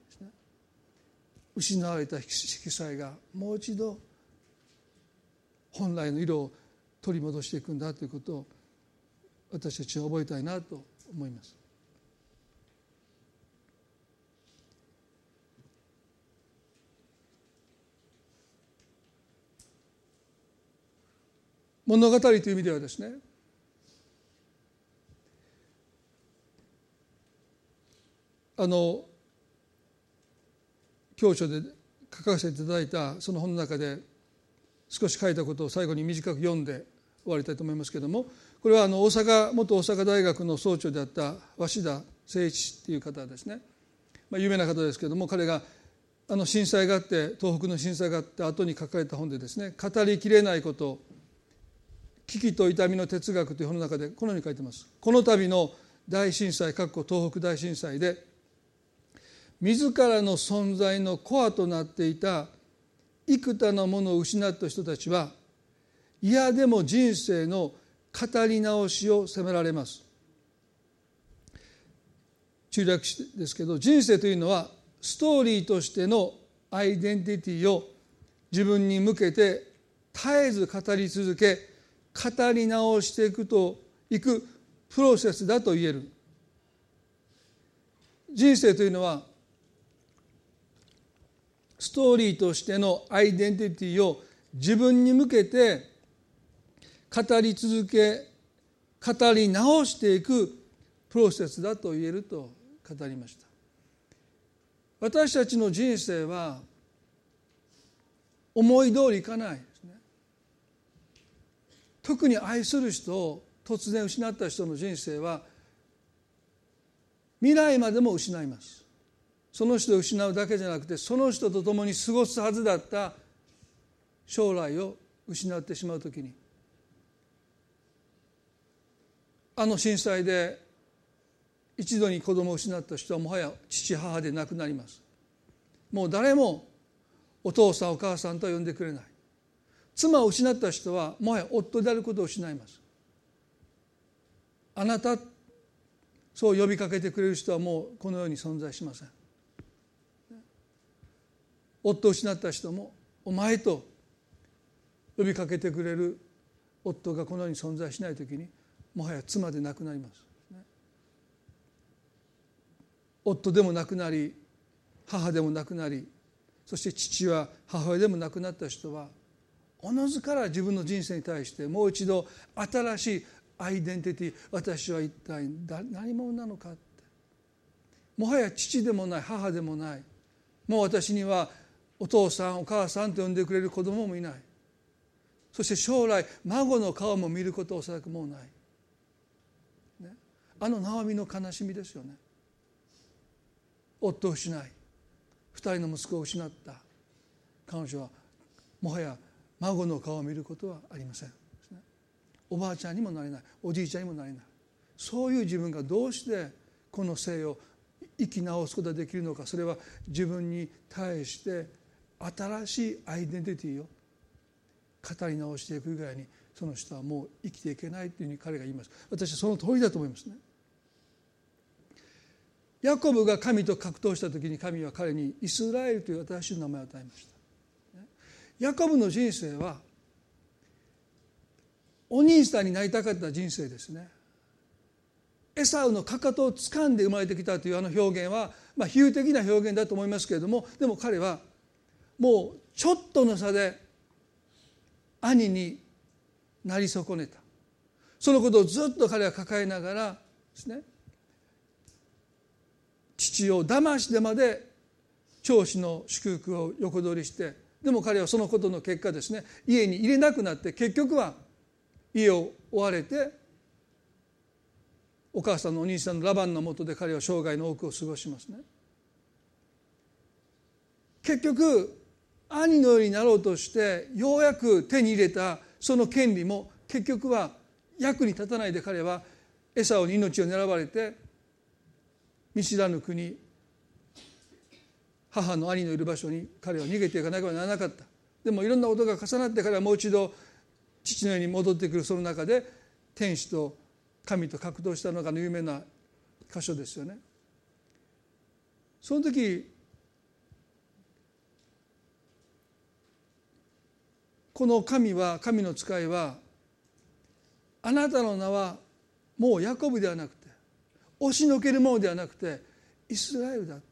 [1.55, 3.97] 失われた色彩がもう一度
[5.72, 6.51] 本来の色を
[7.01, 8.45] 取り戻していくんだということを
[9.51, 11.55] 私たちは覚えたいなと思います。
[21.88, 23.14] 物語という意味ではですね
[28.58, 29.05] あの
[31.16, 31.62] 教書で
[32.14, 33.99] 書かせていただいたその本の中で
[34.89, 36.86] 少し書いたことを最後に短く読んで
[37.24, 38.26] 終わりたいと思いますけれども
[38.62, 42.05] これはあの大阪元大阪大学の総長であった鷲田誠
[42.45, 43.60] 一っていう方ですね、
[44.30, 45.62] まあ、有名な方ですけれども彼が
[46.30, 50.99] あの震災があって東北の震災があって後に書かれた本でですね語りきれないこと
[52.26, 54.86] 危機と痛みの哲学という本の中でこのように書いてます。
[54.99, 55.72] この度の
[56.10, 56.91] 大震災東
[57.32, 58.27] 北大震災で
[59.60, 62.47] 自らの存在のコアとなっていた
[63.26, 65.32] 幾多のものを失った人たちは
[66.22, 67.74] 嫌でも人生の
[68.14, 70.03] 語り直しを責められます。
[72.72, 73.01] 中略
[73.36, 74.70] ですけど人生というのは
[75.01, 76.34] ストーリーとしての
[76.70, 77.84] アイデンティティを
[78.51, 79.64] 自分に向けて
[80.14, 81.58] 絶えず語り続け
[82.14, 83.80] 語り直していくと
[84.10, 84.47] いく
[84.89, 86.12] プロセスだと言える。
[88.34, 89.24] 人生というのは
[91.80, 94.22] ストーリーとしてのアイデンティティを
[94.54, 95.90] 自分に向けて
[97.14, 98.28] 語り続け
[99.00, 100.58] 語り直していく
[101.10, 102.50] プロセスだと言えると
[102.88, 103.46] 語りました。
[105.00, 106.60] 私たちの人生は
[108.56, 109.94] 思い通りいかないですね。
[112.02, 115.44] 特に愛する人を突然失った人の人生は
[117.40, 118.87] 未来までも失います。
[119.58, 123.14] その人を失うだけじゃなくてその人と共に過ごすはずだった
[124.28, 124.95] 将来を
[125.28, 126.32] 失ってしまう時に
[129.55, 130.60] あの震災で
[131.76, 135.01] 一度に子供を失った人はもはや父母で亡くなります。
[135.91, 136.68] もう誰も
[137.43, 139.03] お父さんお母さんとは呼んでくれない。
[139.95, 142.80] 妻を失った人はもはや夫であることを失います。
[144.76, 145.18] あなた
[146.36, 149.16] そう呼びかけてくれる人はもうこの世に存在しません。
[151.90, 152.92] 夫を失った人も
[153.24, 153.86] お前と
[155.16, 156.20] 呼びかけてくれる
[156.84, 158.50] 夫がこの世に存在しない時に
[158.94, 160.24] もはや妻でなくなります、
[163.24, 164.36] 夫でもなくなり
[165.08, 166.06] 母でもなくなり
[166.66, 169.08] そして父は母親でも亡くなった人は
[169.80, 173.26] おのずから自分の人生に対してもう一度新しい
[173.60, 175.48] アイデンティティ私は一体
[175.90, 176.80] 何者なのかって。
[178.18, 180.04] もはや父でもない母でもない
[180.68, 181.50] もう私には
[182.00, 184.34] お父さんお母さんと呼んでくれる子供もいない。
[185.52, 188.39] そして将来孫の顔も見ることおそらくもうない、
[190.02, 190.16] ね、
[190.60, 192.16] あのナオミの悲しみですよね。
[194.00, 194.72] 夫を失い
[195.54, 196.74] 二人の息子を失った。
[197.66, 198.10] 彼女は
[198.82, 199.18] もはや
[199.60, 201.34] 孫の顔を見ることはありません。
[202.50, 203.41] おばあちゃんにもなれない。
[203.64, 204.39] おじいちゃんにもなれない。
[204.95, 206.52] そういう自分がどうして
[206.91, 207.58] この生を
[208.18, 209.78] 生き直すことができるのかそれは
[210.08, 211.68] 自分に対して
[212.20, 213.88] 新しいアイデンティティを
[215.20, 218.89] 語り直していくぐらいにその人はもう生きていけないというふうに彼が言います。
[219.09, 220.36] 私はその通りだと思いますね。
[222.82, 227.38] ヤコブが神と格闘した時に神は彼にイスラエルという新しい名前を与えました。
[228.59, 229.78] ヤコブの人生は
[232.09, 234.09] お兄さんになりたかった人生ですね。
[235.55, 241.39] エサウのかかとを掴んで生まれてきたというあの表現は、まあ、比喩的な表現だと思いますけれどもでも彼は
[242.20, 243.80] もうちょっとの差で
[245.22, 245.80] 兄に
[246.63, 247.38] なり損ねた
[248.20, 250.20] そのことをずっと彼は抱えながらで
[250.55, 250.82] すね
[253.15, 254.68] 父を騙してまで
[255.41, 257.53] 長子の祝福を横取りして
[257.84, 261.34] でも彼はそのことの結果ですね家に入れなくなって結局は
[262.13, 263.32] 家を追われて
[265.34, 268.57] お母さんのお兄さんのラバンのもとで彼は生涯の多くを過ごしますね。
[271.22, 271.97] 結局
[272.50, 277.52] 兄のようになろうとしてようやく手に入れたその権利も結局は
[278.00, 279.22] 役に立たないで彼は
[279.76, 281.16] エサオに命を狙われて
[282.56, 283.38] 見知らぬ国
[285.30, 288.06] 母の兄のいる場所に彼は逃げていかなければならなかった
[288.43, 290.34] でもいろんなことが重なって彼はもう一度
[291.04, 292.64] 父のように戻ってくるその中で
[293.14, 293.76] 天使と
[294.26, 295.82] 神と格闘したのが有名な
[296.54, 297.18] 箇所ですよね。
[299.02, 299.70] その時
[304.58, 306.34] この神は神の使いは
[307.84, 308.78] あなたの名は
[309.38, 310.47] もうヤコブではなくて
[311.20, 312.60] 押しのけるものではなくて
[313.08, 313.86] イスラエルだって。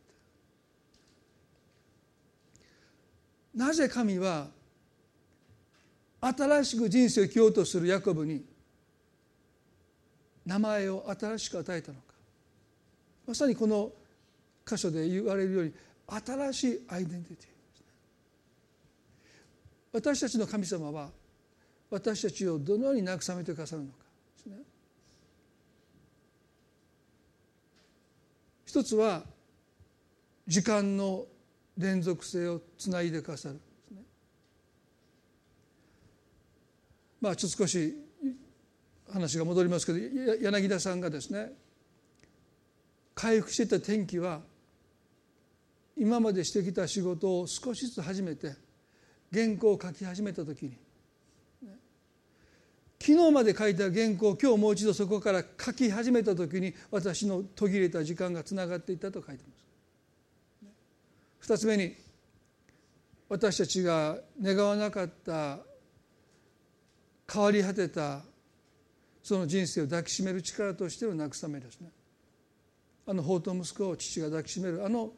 [3.53, 4.47] なぜ神は
[6.21, 8.43] 新しく人生を生きようとするヤコブに
[10.47, 12.05] 名前を新しく与えたのか。
[13.27, 13.91] まさにこの
[14.65, 15.73] 箇所で言われるように
[16.07, 17.54] 新しいアイデンティティ。
[19.95, 21.09] 私たちの神様は
[21.89, 23.99] 私たちをどのように慰めてくださるのか。
[24.35, 24.57] ですね
[28.65, 29.23] 一つは
[30.47, 31.25] 時間の
[31.77, 33.55] 連続性をつないでくださる。
[33.55, 34.01] ね
[37.21, 37.95] まあちょっと少し
[39.13, 39.99] 話が戻りますけど
[40.41, 41.53] 柳田さんがですね
[43.13, 44.41] 回復していた天気は
[45.95, 48.64] 今までしてきた仕事を少しずつ始めて
[49.33, 50.77] 原稿を書き始めた時に。
[52.99, 59.49] 昨日まで書いた原稿を今日もう一度そこから書き始めた時に私の途切れた時間がつながっていったと書いてま
[61.41, 61.51] す。
[61.53, 61.95] 2つ目に
[63.29, 65.59] 私たちが願わなかった
[67.31, 68.21] 変わり果てた
[69.21, 71.89] その人生を抱きしめる力としての慰めですね。
[73.07, 75.11] あの法と息子を父が抱きしめるあの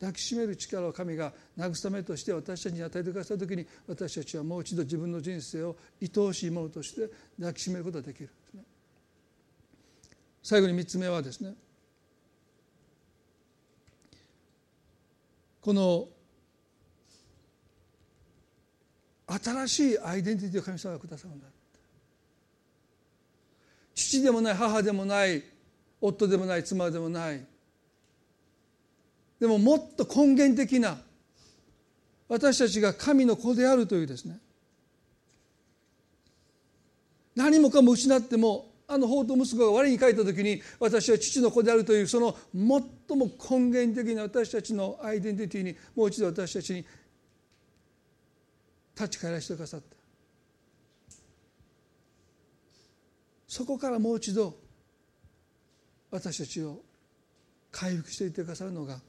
[0.00, 8.30] 抱きしめる力を神が慰めとして私たちに与えてくださった時に私たちはもう一度自分の人生を愛おしいものとして抱きしめることができる。
[10.42, 11.54] 最後に3つ目はですね
[15.60, 16.08] この
[19.26, 21.46] 新しいアイデンティティを神様がくださるんだ
[23.94, 25.42] 父でもない母でもない
[26.00, 27.44] 夫でもない妻でもない
[29.40, 30.98] でももっと根源的な
[32.28, 34.38] 私たちが神の子であるというですね。
[37.34, 46.84] 何もかも失ってもあの法と息子が我に書いた時に私は父の子であるというその最も根源的な私たちのアイデンティティにもう一度私たちに
[48.96, 49.96] 立ち返らせてくださった。
[53.46, 54.56] そこからもう一度
[56.10, 56.80] 私たちを
[57.70, 59.00] 回復していってくださるのが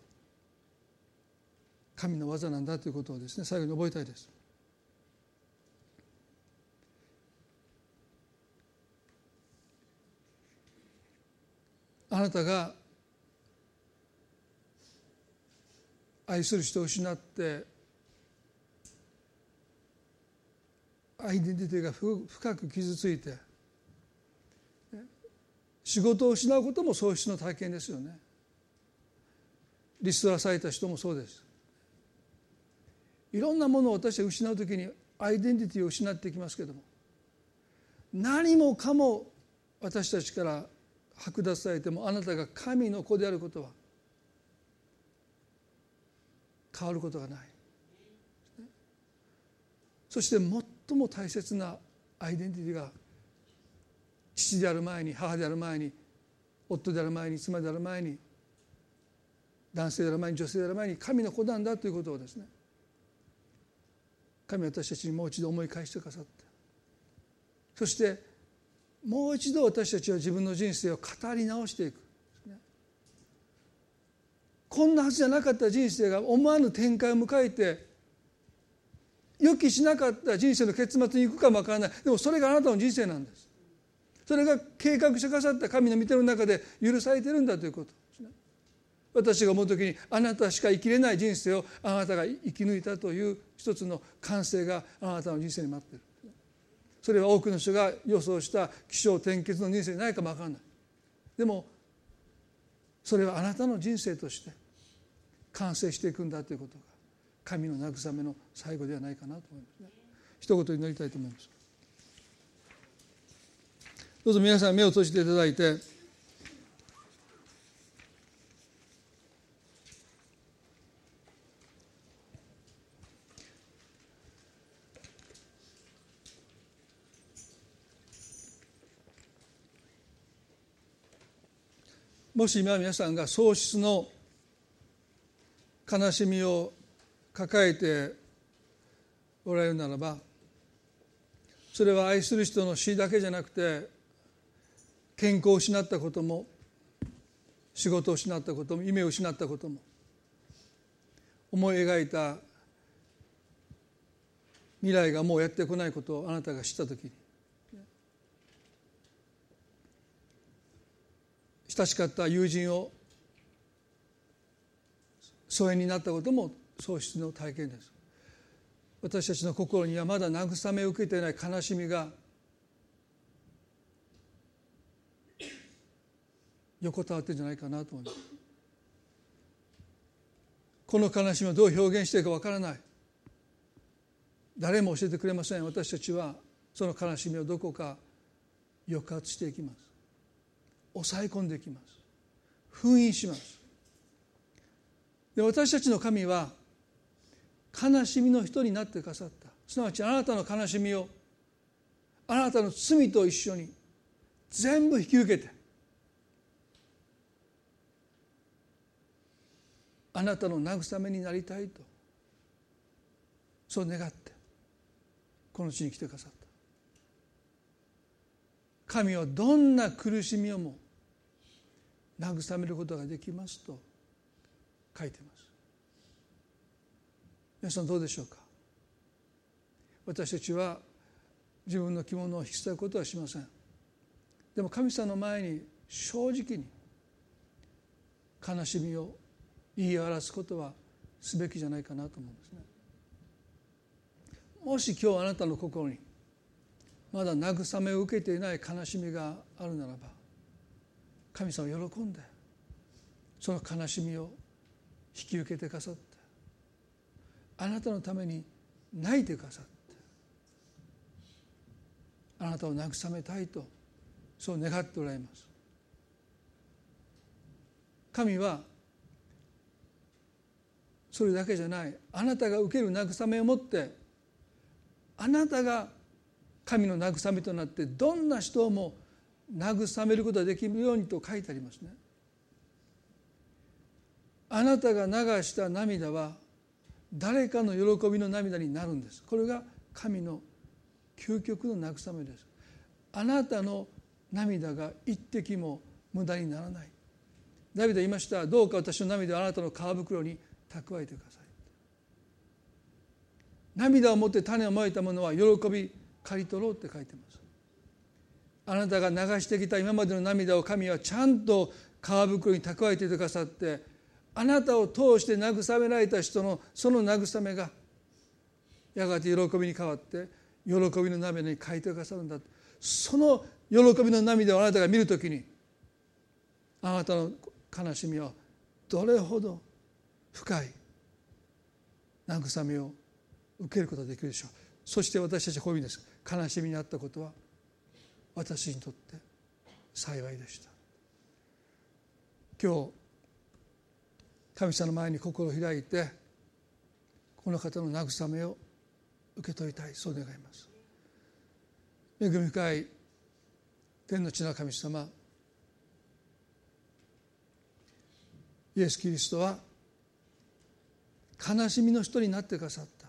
[2.00, 4.30] 神の技なんだということをですね最後に覚えたいです。
[12.10, 12.74] あなたが
[16.26, 17.66] 愛する人を失って
[21.18, 23.36] アイデンティティが深く傷ついて
[25.84, 28.18] 仕事を失うことも喪失の体験ですよね
[30.02, 31.49] リストラされた人もそうです
[33.32, 36.82] いろんなものを私は失う時にアイデンティティを失っていきますけども
[38.14, 39.28] 何もかも
[39.82, 40.66] 私たちから
[41.18, 43.70] 剥奪されてもあなたが神の子であることは
[46.78, 47.40] 変わることがない。
[50.08, 51.78] そして最も大切な
[52.18, 52.90] アイデンティティが
[54.36, 55.92] 父である前に母である前に
[56.68, 58.18] 夫である前に妻である前に
[59.74, 62.46] 男性である前に女性である前に神の子なんだということをですね
[64.50, 66.44] 神は私たちにもう一度思い返してくださって。
[67.76, 68.20] そして
[69.06, 72.02] もう一度私たちは自分の人生を語り直していく。
[74.68, 77.88] こんなはずじゃなかった人生が思わぬ展開を迎えて
[79.40, 81.92] 予期しなかった人生の結末に行くかもわからない。
[82.04, 83.48] でもそれがあなたの人生なんです。
[84.26, 87.99] それが計画してくださった神の御手の中で許されてるんだということ。
[89.14, 96.04] 私が思う時にあなたしか生きれない人生をあなたが生き抜いたという一つの完成があなたの人生に待っている
[97.02, 100.60] それは多くの人が予想した起承転結の人生にないかも分からない。
[101.38, 101.66] でも
[103.04, 104.52] それはあなたの人生として
[105.54, 106.84] 完成していくんだということが
[107.44, 109.90] 神の慰めの最後ではないかなと思いますね。
[110.40, 111.50] 一言祈りたいと思います。
[114.24, 115.99] どうぞ皆さん目を閉じていただいて。
[132.40, 134.08] もし今皆さんが喪失の
[135.92, 136.72] 悲しみを
[137.34, 138.14] 抱えて
[139.44, 140.16] おられるならば
[141.74, 143.90] それは愛する人の死だけじゃなくて
[145.18, 146.46] 健康を失ったことも
[147.74, 149.76] 仕事を失ったことも夢を失ったことも
[151.52, 152.38] 思い描いた
[154.80, 157.12] 未来がもうやってこないことをあなたが知った時に
[161.70, 162.92] 親しかった友人を
[165.48, 167.92] 疎遠になったことも喪失の体験です。
[169.02, 172.08] 私たちの心にはまだ慰めを受けていない悲しみが
[176.82, 178.18] 横たわってるんじゃないかなと思います。
[180.88, 182.80] この悲しみをどう表現していいかわからない。
[184.58, 185.66] 誰も教えてくれません。
[185.66, 186.36] 私たちは
[186.74, 187.96] その悲しみをどこか
[188.90, 189.89] 抑圧していきます。
[191.04, 191.86] 抑え込んでいきます。
[192.72, 193.60] 封印します。
[195.36, 196.50] で私たちの神は
[197.82, 199.50] 悲しみの人になってくださった。
[199.68, 201.08] すなわちあなたの悲しみを
[202.28, 203.70] あなたの罪と一緒に
[204.50, 205.52] 全部引き受けて
[210.14, 211.82] あなたの慰めになりたいと
[213.68, 214.32] そう願って
[215.54, 216.40] この地に来てくださった。
[218.88, 220.76] 神はどんな苦しみをも
[222.20, 223.80] 慰めることができますと
[224.98, 225.50] 書いてます。
[227.62, 228.38] 皆さんどうでしょうか？
[230.06, 230.80] 私たちは
[231.66, 233.48] 自分の着物を引き裂くことはしません。
[234.56, 236.66] でも神様の前に正直に
[238.46, 239.16] 悲しみを
[239.78, 240.74] 言い表すことは
[241.22, 242.60] すべきじゃないかなと思うんですね。
[244.64, 246.00] もし今日あなたの心に
[247.12, 250.19] まだ慰めを受けていない悲しみがあるならば
[251.34, 252.20] 神様喜んで
[253.40, 254.30] その悲しみを
[255.16, 256.02] 引き受けてくださって
[257.58, 258.44] あなたのために
[258.94, 259.70] 泣いてくださって
[262.40, 263.66] あなたを慰めたいと
[264.38, 265.46] そう願っておられます。
[268.14, 268.62] 神は
[271.12, 273.94] それだけじゃないあなたが受ける慰めを持って
[275.18, 275.88] あなたが
[276.64, 278.96] 神の慰めとなってどんな人も
[279.56, 281.90] 慰めることができるようにと書いてありますね。
[284.50, 286.34] あなたが流した涙は
[287.14, 289.24] 誰かの喜びの涙になるんです。
[289.24, 290.42] これが神の
[291.18, 292.48] 究極の慰めです。
[293.14, 293.88] あなたの
[294.32, 295.82] 涙が一滴も
[296.14, 296.90] 無駄にならない。
[297.76, 298.46] ダビデは言いました。
[298.46, 300.38] どうか私の涙をあなたの皮袋に
[300.70, 301.44] 蓄えてください。
[303.76, 305.92] 涙を持って種をまいたものは喜び
[306.24, 307.39] 刈り取ろうって書いてます。
[308.72, 313.84] あなたが流してきた今までの涙を神はちゃんと皮袋に蓄えていてくださって
[314.36, 317.72] あなたを通して慰められた人のその慰めが
[318.94, 320.28] やがて喜びに変わって
[320.68, 322.38] 喜びの涙に変えてくださるんだ
[322.80, 325.44] その喜びの涙をあなたが見るときに
[326.84, 327.32] あなたの
[327.76, 328.32] 悲しみは
[328.88, 329.60] どれほど
[330.32, 330.68] 深い
[332.28, 332.92] 慰めを
[333.60, 334.52] 受けることができるでしょう。
[334.86, 336.08] そして私たちはこういう意味です。
[336.32, 337.32] 悲しみにあったことは
[338.40, 339.18] 私にとって
[339.94, 340.70] 幸いでした。
[342.62, 342.92] 今日
[344.56, 346.08] 神様の前に心を開いて
[347.36, 348.56] この方の慰めを
[349.36, 350.70] 受け取りたいそう願います。
[352.22, 352.88] 恵み深い
[354.08, 355.06] 天の地の神様
[358.74, 359.58] イエス・キリストは
[361.46, 363.08] 悲しみの人になってくださった。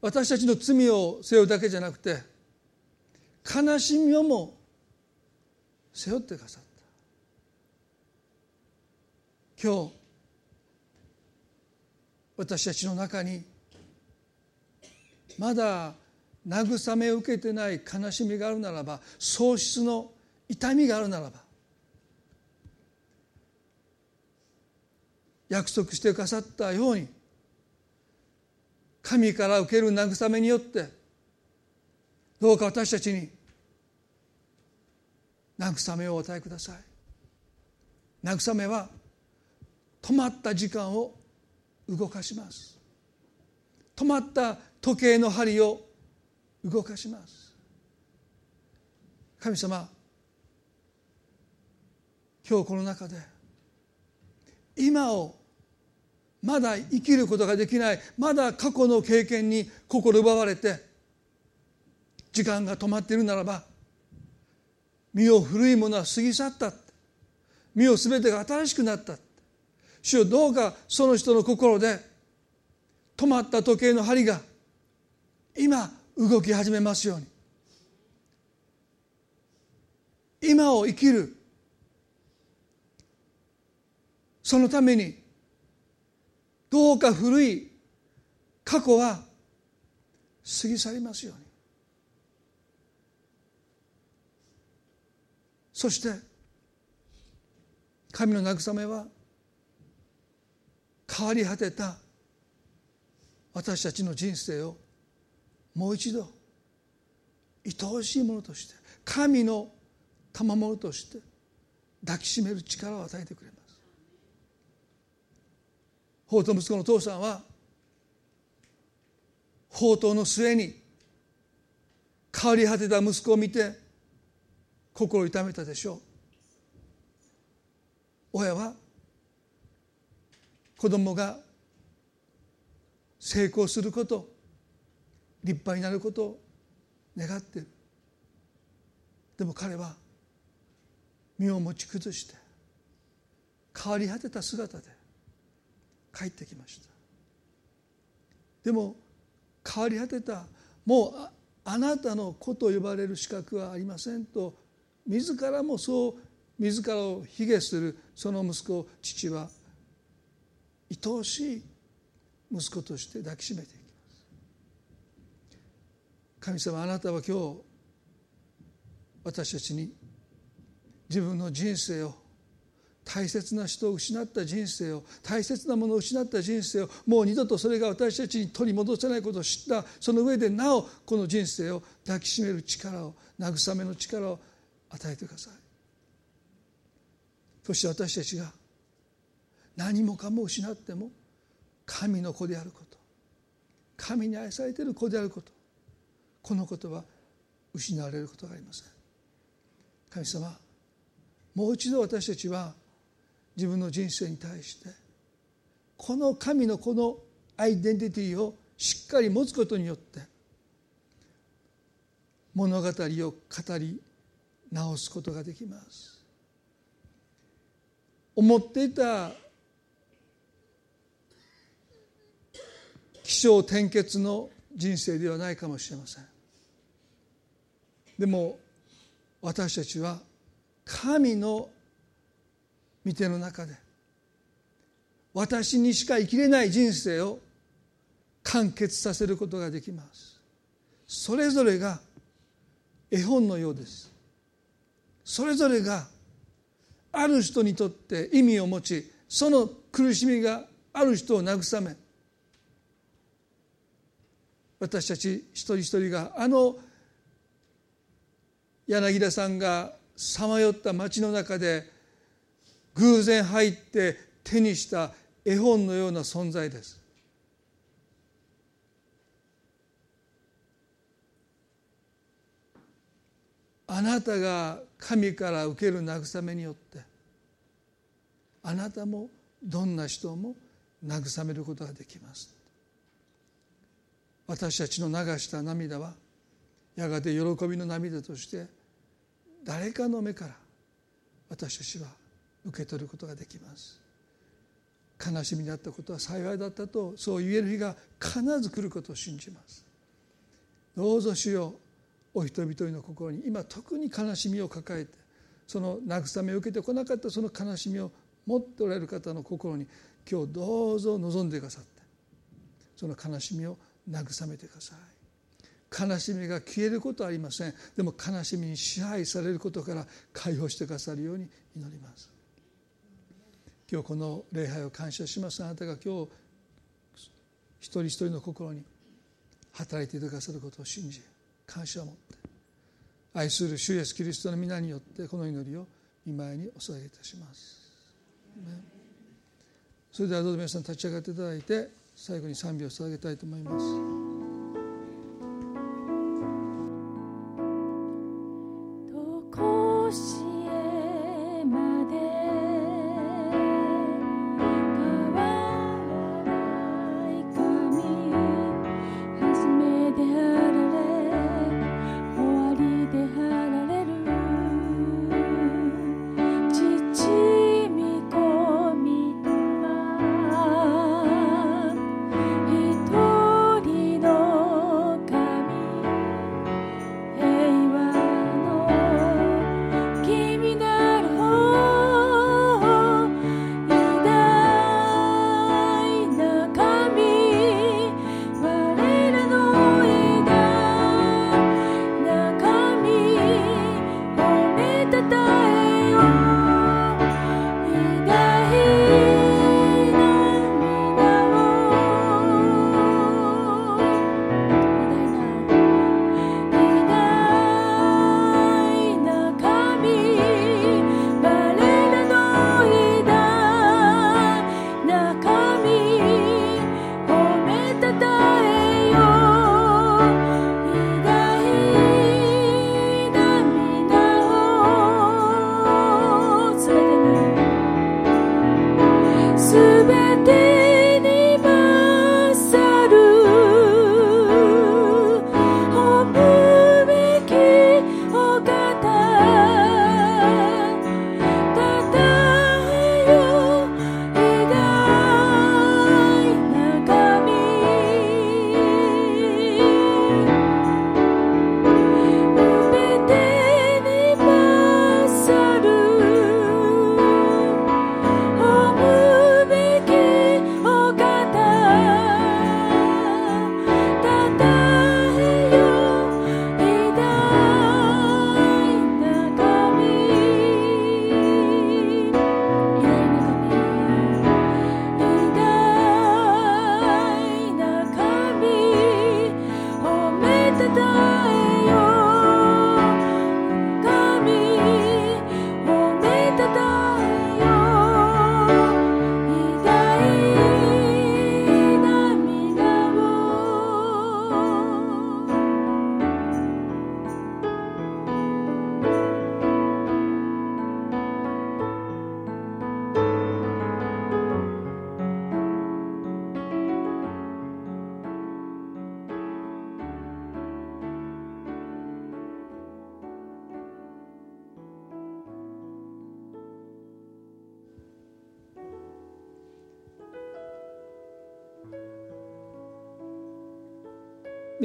[0.00, 2.35] 私たちの罪を背負うだけじゃなくて
[3.54, 4.54] 悲しみをも
[5.92, 6.66] 背負ってくださった。
[9.62, 9.92] 今日
[12.36, 13.42] 私たちの中に
[15.38, 15.94] まだ
[16.46, 20.10] 慰めを受けてない悲しみがあるならば喪失の
[20.48, 21.40] 痛みがあるならば
[25.48, 27.08] 約束してくださったように
[29.02, 30.88] 神から受ける慰めによって
[32.40, 33.30] どうか私たちに
[35.58, 36.76] 慰めをお与えください。
[38.24, 38.88] 慰めは
[40.02, 41.14] 止まった時間を
[41.88, 42.78] 動かします。
[43.94, 45.80] 止まった時計の針を
[46.64, 47.46] 動かします。
[49.40, 49.88] 神様
[52.48, 53.16] 今日この中で
[54.76, 55.34] 今を
[56.42, 60.80] まだ生きることができないまだ過去の経験に心奪われて
[62.32, 63.64] 時間が止まっているならば
[65.16, 66.74] 身を古いものは過ぎ去った。
[67.74, 69.16] 身を全てが新しくなった。
[70.02, 71.98] 主よどうかその人の心で
[73.16, 74.42] 止まった時計の針が
[75.56, 77.26] 今動き始めますように。
[80.42, 81.34] 今を生きる。
[84.42, 85.16] そのために
[86.68, 87.72] どうか古い
[88.62, 89.14] 過去は
[90.62, 91.45] 過ぎ去りますように。
[95.76, 96.08] そして
[98.10, 99.04] 神の慰めは
[101.06, 101.96] 変わり果てた
[103.52, 104.78] 私たちの人生を
[105.74, 106.30] もう一度
[107.66, 108.74] 愛おしいものとして
[109.04, 109.68] 神の
[110.32, 111.18] 賜物として
[112.06, 113.78] 抱きしめる力を与えてくれます。
[116.26, 117.42] 法と息子の父さんは
[119.68, 120.74] 法灯の末に
[122.34, 123.85] 変わり果てた息子を見て
[124.96, 126.00] 心を痛めたでしょう。
[128.32, 128.72] 親は
[130.78, 131.38] 子供が
[133.20, 134.26] 成功すること
[135.44, 136.40] 立派になることを
[137.16, 137.68] 願ってる。
[139.36, 139.94] でも彼は
[141.38, 142.34] 身を持ち崩して
[143.78, 144.84] 変わり果てた姿で
[146.16, 146.88] 帰ってきました。
[148.64, 148.96] でも
[149.62, 150.46] 変わり果てた
[150.86, 151.12] もう
[151.64, 154.65] あなたの子と呼ばれる資格はありませんと
[155.06, 156.14] 自らもそう
[156.58, 159.48] 自らを卑下するその息子を父は
[160.90, 161.62] 愛おしい
[162.50, 163.86] 息子として抱きしめていきます。
[166.40, 167.56] 神様あなたは今日
[169.24, 169.92] 私たちに
[171.08, 172.14] 自分の人生を
[173.04, 184.40] 大切な人を失った人生を大切なものを失った人生をもう二度とそれが私たちに取り戻せないことを知ったその上でなおこの人生を抱きしめる力を慰めの力を
[184.90, 185.54] 与えてください。
[187.62, 188.52] そして私たちが
[189.76, 191.10] 何もかも失っても
[191.84, 192.96] 神の子であること
[193.96, 195.52] 神に愛されている子であること
[196.42, 197.04] このことは
[197.74, 198.88] 失われることがありません。
[200.10, 200.56] 神様
[201.54, 202.74] もう一度私たちは
[203.56, 204.90] 自分の人生に対して
[205.96, 207.16] この神のこの
[207.56, 210.20] アイデンティティをしっかり持つことによって
[212.54, 214.00] 物語を語り
[214.70, 216.16] 直すことができます。
[218.34, 219.30] 思っていた
[223.22, 226.24] 起承転結の人生ではないかもしれません。
[228.18, 228.58] でも
[229.40, 230.18] 私たちは
[230.84, 231.68] 神の
[233.04, 233.74] 御手の中で
[235.32, 237.38] 私にしか生きれない人生を
[238.42, 240.40] 完結させることができます。
[241.06, 242.00] それぞれが
[243.10, 244.15] 絵本のようです。
[245.26, 246.06] それぞれが
[247.10, 251.96] ある人にとって意味を持ちその苦しみがある人を慰め
[254.78, 256.76] 私たち一人一人があの
[258.86, 261.82] 柳田さんがさまよった街の中で
[262.94, 265.10] 偶然入って手にした
[265.44, 267.00] 絵本のような存在です。
[273.88, 277.00] あなたが神から受ける慰めによって
[278.62, 279.28] あなたも
[279.62, 280.54] どんな人も
[281.04, 282.54] 慰めることができます。
[284.46, 286.14] 私たちの流した涙は
[286.94, 288.66] やがて喜びの涙として
[289.64, 290.54] 誰かの目から
[291.48, 292.08] 私たちは
[292.64, 294.00] 受け取ることができます。
[295.24, 299.84] 悲しみだったことは幸いだったとそう言える日が必ず来ることを信じます。
[300.96, 301.85] どうぞ主よう
[302.36, 305.12] お人々の心に今特に悲しみを抱えて
[305.66, 308.12] その慰めを受けてこなかったその悲しみを
[308.46, 309.86] 持っておられる方の心に
[310.30, 312.02] 今日どうぞ望んでくださって
[312.94, 314.98] その悲しみを慰めてください。
[315.98, 317.74] 悲しみが消えることはありません。
[317.96, 322.30] でも悲しみに支配されることから解放してくださるように祈ります。
[323.90, 325.64] 今日この礼拝を感謝します。
[325.64, 326.30] あなたが今日
[327.80, 328.84] 一人一人の心に
[329.72, 331.22] 働いていてくださることを信じ
[331.66, 332.36] 感謝を持って
[333.34, 335.86] 愛する主イエスキリストの皆によってこの祈りを
[336.24, 337.86] 見舞いにお捧げいたします。
[340.10, 344.45] それではどうぞ皆さん立ち上がっていただいて最後に賛美を捧げたいと思います。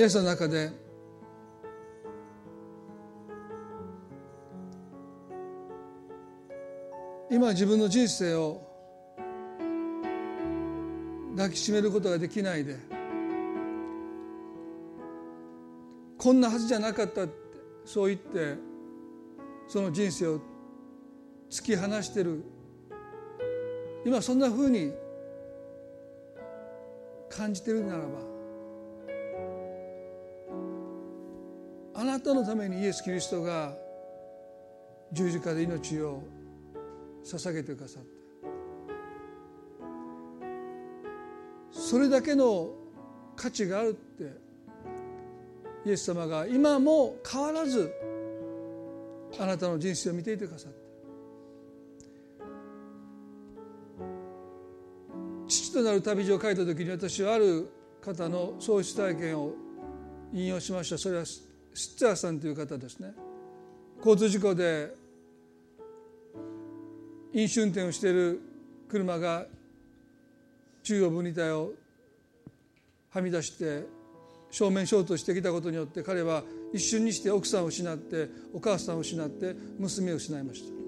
[0.02, 0.72] 皆さんの中で
[7.30, 8.64] 今自分の人生を
[11.36, 12.78] 抱きしめることができないで
[16.18, 17.34] こんなはずじゃなかったって
[17.86, 18.56] そう言って
[19.68, 20.40] その人生を
[21.48, 22.44] 突き放してる。
[24.04, 24.94] 今そんなふうに
[27.30, 28.31] 感じてるならば
[32.02, 33.76] あなたのためにイエス・キリストが
[35.12, 36.24] 十字架で命を
[37.24, 38.04] 捧げてくださっ
[41.72, 42.72] たそれだけの
[43.36, 44.32] 価値があるって
[45.86, 47.94] イエス様が今も変わらず
[49.40, 50.80] あなたの人生を見ていてくださった
[55.48, 57.70] 父となる旅路を書いた時に私はある
[58.04, 59.54] 方の喪失体験を
[60.34, 60.98] 引用しました。
[60.98, 61.26] それは
[61.74, 63.14] シッツァーさんという方ですね。
[63.98, 64.94] 交通事故で
[67.34, 68.42] 飲酒運転をしている
[68.90, 69.46] 車が
[70.84, 71.74] 中央分離帯を
[73.10, 73.86] はみ出して
[74.50, 76.44] 正面衝突してきたことによって彼は
[76.74, 80.82] 一瞬にして奥さんを失ってお母さんを失って娘を失いました。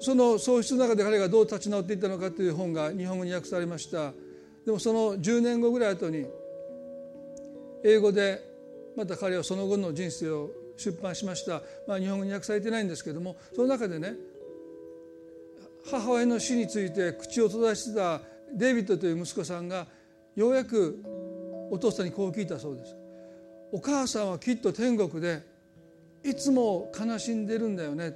[0.00, 4.12] その喪失の中で彼がどう立ち直っていったのかという本が日本語に訳されました。
[4.66, 6.26] でもその10年後ぐらい後に
[7.84, 8.40] 英語で
[8.96, 14.14] また彼はその後の人生を出版しました、まあ、日本語に訳されてないんですけどもその中でね
[15.90, 18.20] 母親の死について口を閉ざしてた
[18.52, 19.86] デイビッドという息子さんが
[20.34, 21.00] ようやく
[21.70, 22.96] お父さんにこう聞いたそうです。
[23.74, 25.42] お母さんはきっと天国で
[26.22, 28.14] いつも悲しんでるんだよね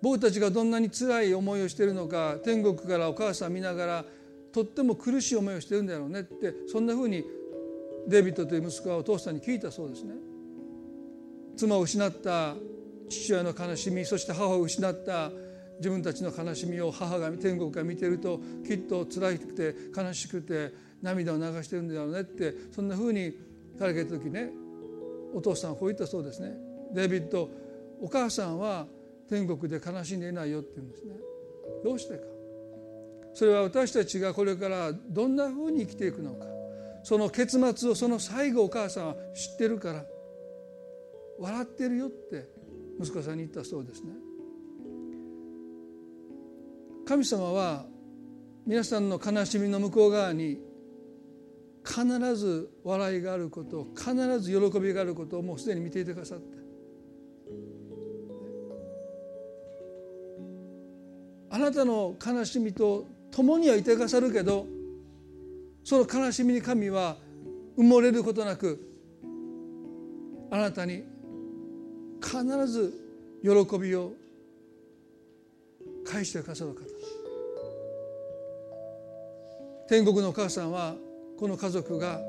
[0.00, 4.04] 僕たちがどんなに辛い思いをしているのか天国からお母さん見ながら
[4.52, 7.24] とっても苦しい思いをしてるんだろうねってそんなふうに
[8.08, 10.14] デビッドという息子はお父さんに聞いたそうですね。
[11.56, 12.54] 妻を失った
[13.08, 15.30] 父親の悲しみそして母を失った
[15.78, 20.72] 自分たちの悲しみを母が天国から見てるときっと辛くて悲しくて
[21.02, 23.34] 涙を流してるんだろうねってそんなふうに
[23.78, 24.50] 彼が言った時ね
[25.34, 26.54] お父さんはこう言ったそうですね。
[26.92, 27.50] デビッド
[28.00, 28.86] お母さんは
[29.28, 31.14] 天国で悲しんでいないよって言うんですね。
[31.82, 32.24] どうしてか。
[33.32, 36.53] それは私たちがこれからどんなふうに生きていくのか。
[37.04, 40.04] その結末をその最後お母さんは知ってるから
[41.38, 42.48] 笑ってるよって
[42.98, 44.12] 息子さんに言ったそうですね。
[47.06, 47.84] 神様は
[48.66, 50.58] 皆さんの悲しみの向こう側に
[51.84, 52.06] 必
[52.36, 56.56] ず笑いがあること必ず喜びがあることをもうすでに見ていてくださって。
[61.50, 64.66] あなたの悲しみと共にはいてくださるけど
[65.84, 67.16] その悲しみに神は
[67.76, 68.80] 埋もれることなく
[70.50, 71.04] あなたに
[72.22, 72.92] 必ず
[73.42, 74.14] 喜びを
[76.04, 76.80] 返してくださる方。
[79.86, 80.94] 天国のお母さんは
[81.38, 82.20] この家族が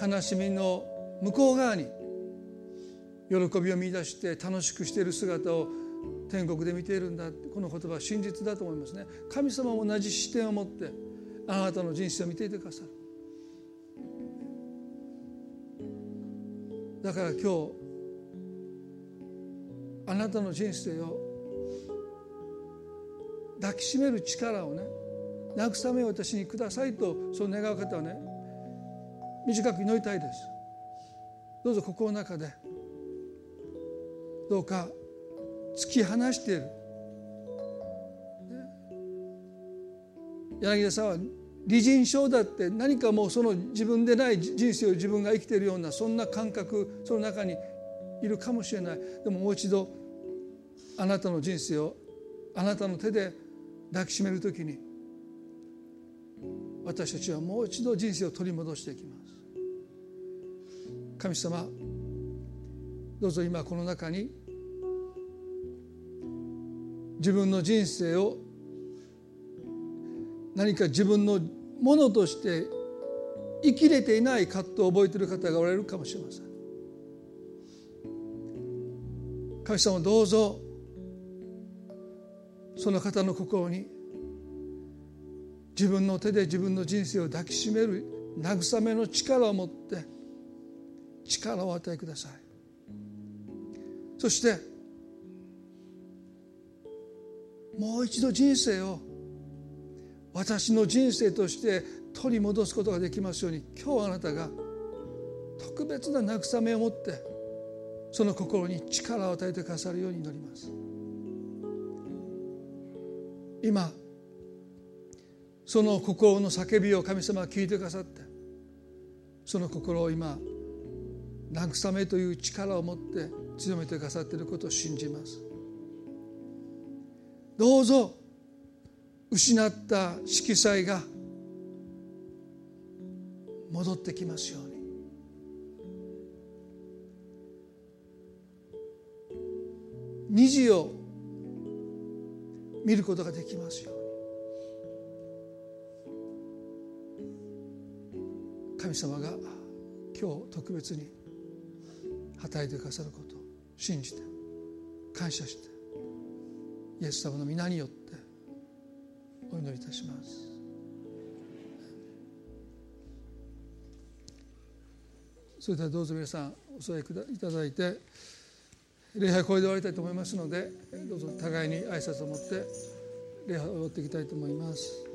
[0.00, 0.84] 悲しみの
[1.22, 1.86] 向こう側に
[3.30, 5.68] 喜びを見出して楽しくしている姿を
[6.30, 7.30] 天国で見ているんだ。
[7.54, 9.06] この言葉は真実だと思いますね。
[9.30, 11.07] 神様も同じ視点を持って
[11.48, 12.90] あなたの人生を見ていてくださる。
[17.02, 17.72] だから今日
[20.06, 21.16] あなたの人生を
[23.60, 24.82] 抱きしめる力をね
[25.56, 28.16] 慰めを私にくださいとそう願う方はね
[29.46, 30.40] 短く祈りたいです。
[31.64, 32.52] どうぞ心の中で
[34.50, 34.88] どうか
[35.76, 36.70] 突き放している、
[40.60, 41.16] 柳田さんは
[41.66, 47.56] 理人症だって何かもうその自分でない人生を自分が生きているようなそんな感覚その中に
[48.22, 49.00] いるかもしれない。
[49.24, 49.88] でももう一度
[50.96, 51.96] あなたの人生を
[52.54, 53.32] あなたの手で
[53.92, 54.78] 抱きしめる時に
[56.84, 59.18] 私たちはもう一度人生を取り戻していきます。
[61.18, 61.66] 神様
[63.20, 64.30] どうぞ今この中に
[67.18, 68.38] 自分の人生を
[70.58, 71.38] 何か自分の
[71.80, 72.66] ものとして
[73.62, 76.48] 生きれていない葛藤を覚えている方がおられるかもしれません。
[79.62, 80.58] 神様どうぞ
[82.76, 83.86] その方の心に
[85.76, 88.04] 自分の手で自分の人生を抱きしめる
[88.40, 90.04] 慰めの力を持って
[91.24, 92.32] 力を与えください。
[94.18, 94.56] そして
[97.78, 99.07] もう一度人生を
[100.38, 101.82] 私の人生として
[102.14, 104.48] 取り戻すことができますように今日あなたが
[105.58, 107.20] 特別な慰めを持って
[108.12, 110.72] その心に力を与えてくださるように祈ります。
[113.64, 113.90] 今
[115.66, 118.20] その心の叫びを神様は聞いてくださって
[119.44, 120.38] その心を今
[121.52, 123.28] 慰めという力を持って
[123.58, 125.40] 強めてくださっていることを信じます。
[127.58, 128.27] どうぞ
[129.30, 131.02] 失った色彩が
[133.70, 134.78] 戻ってきますように。
[140.30, 140.92] 虹を
[142.84, 143.98] 見ることができますように。
[148.78, 149.30] 神様が
[150.18, 151.10] 今日特別に
[152.38, 153.38] 働いてくださることを
[153.76, 154.22] 信じて
[155.14, 155.68] 感謝して
[157.00, 158.14] イエス様の皆によって
[159.52, 160.48] お祈りいたします
[165.60, 167.96] それではどうぞ皆さんお座りいただいて
[169.14, 170.70] 礼拝これで終わりたいと思いますので
[171.08, 172.64] どうぞ互いに挨拶を持って
[173.48, 175.07] 礼拝を終わっていきたいと思います。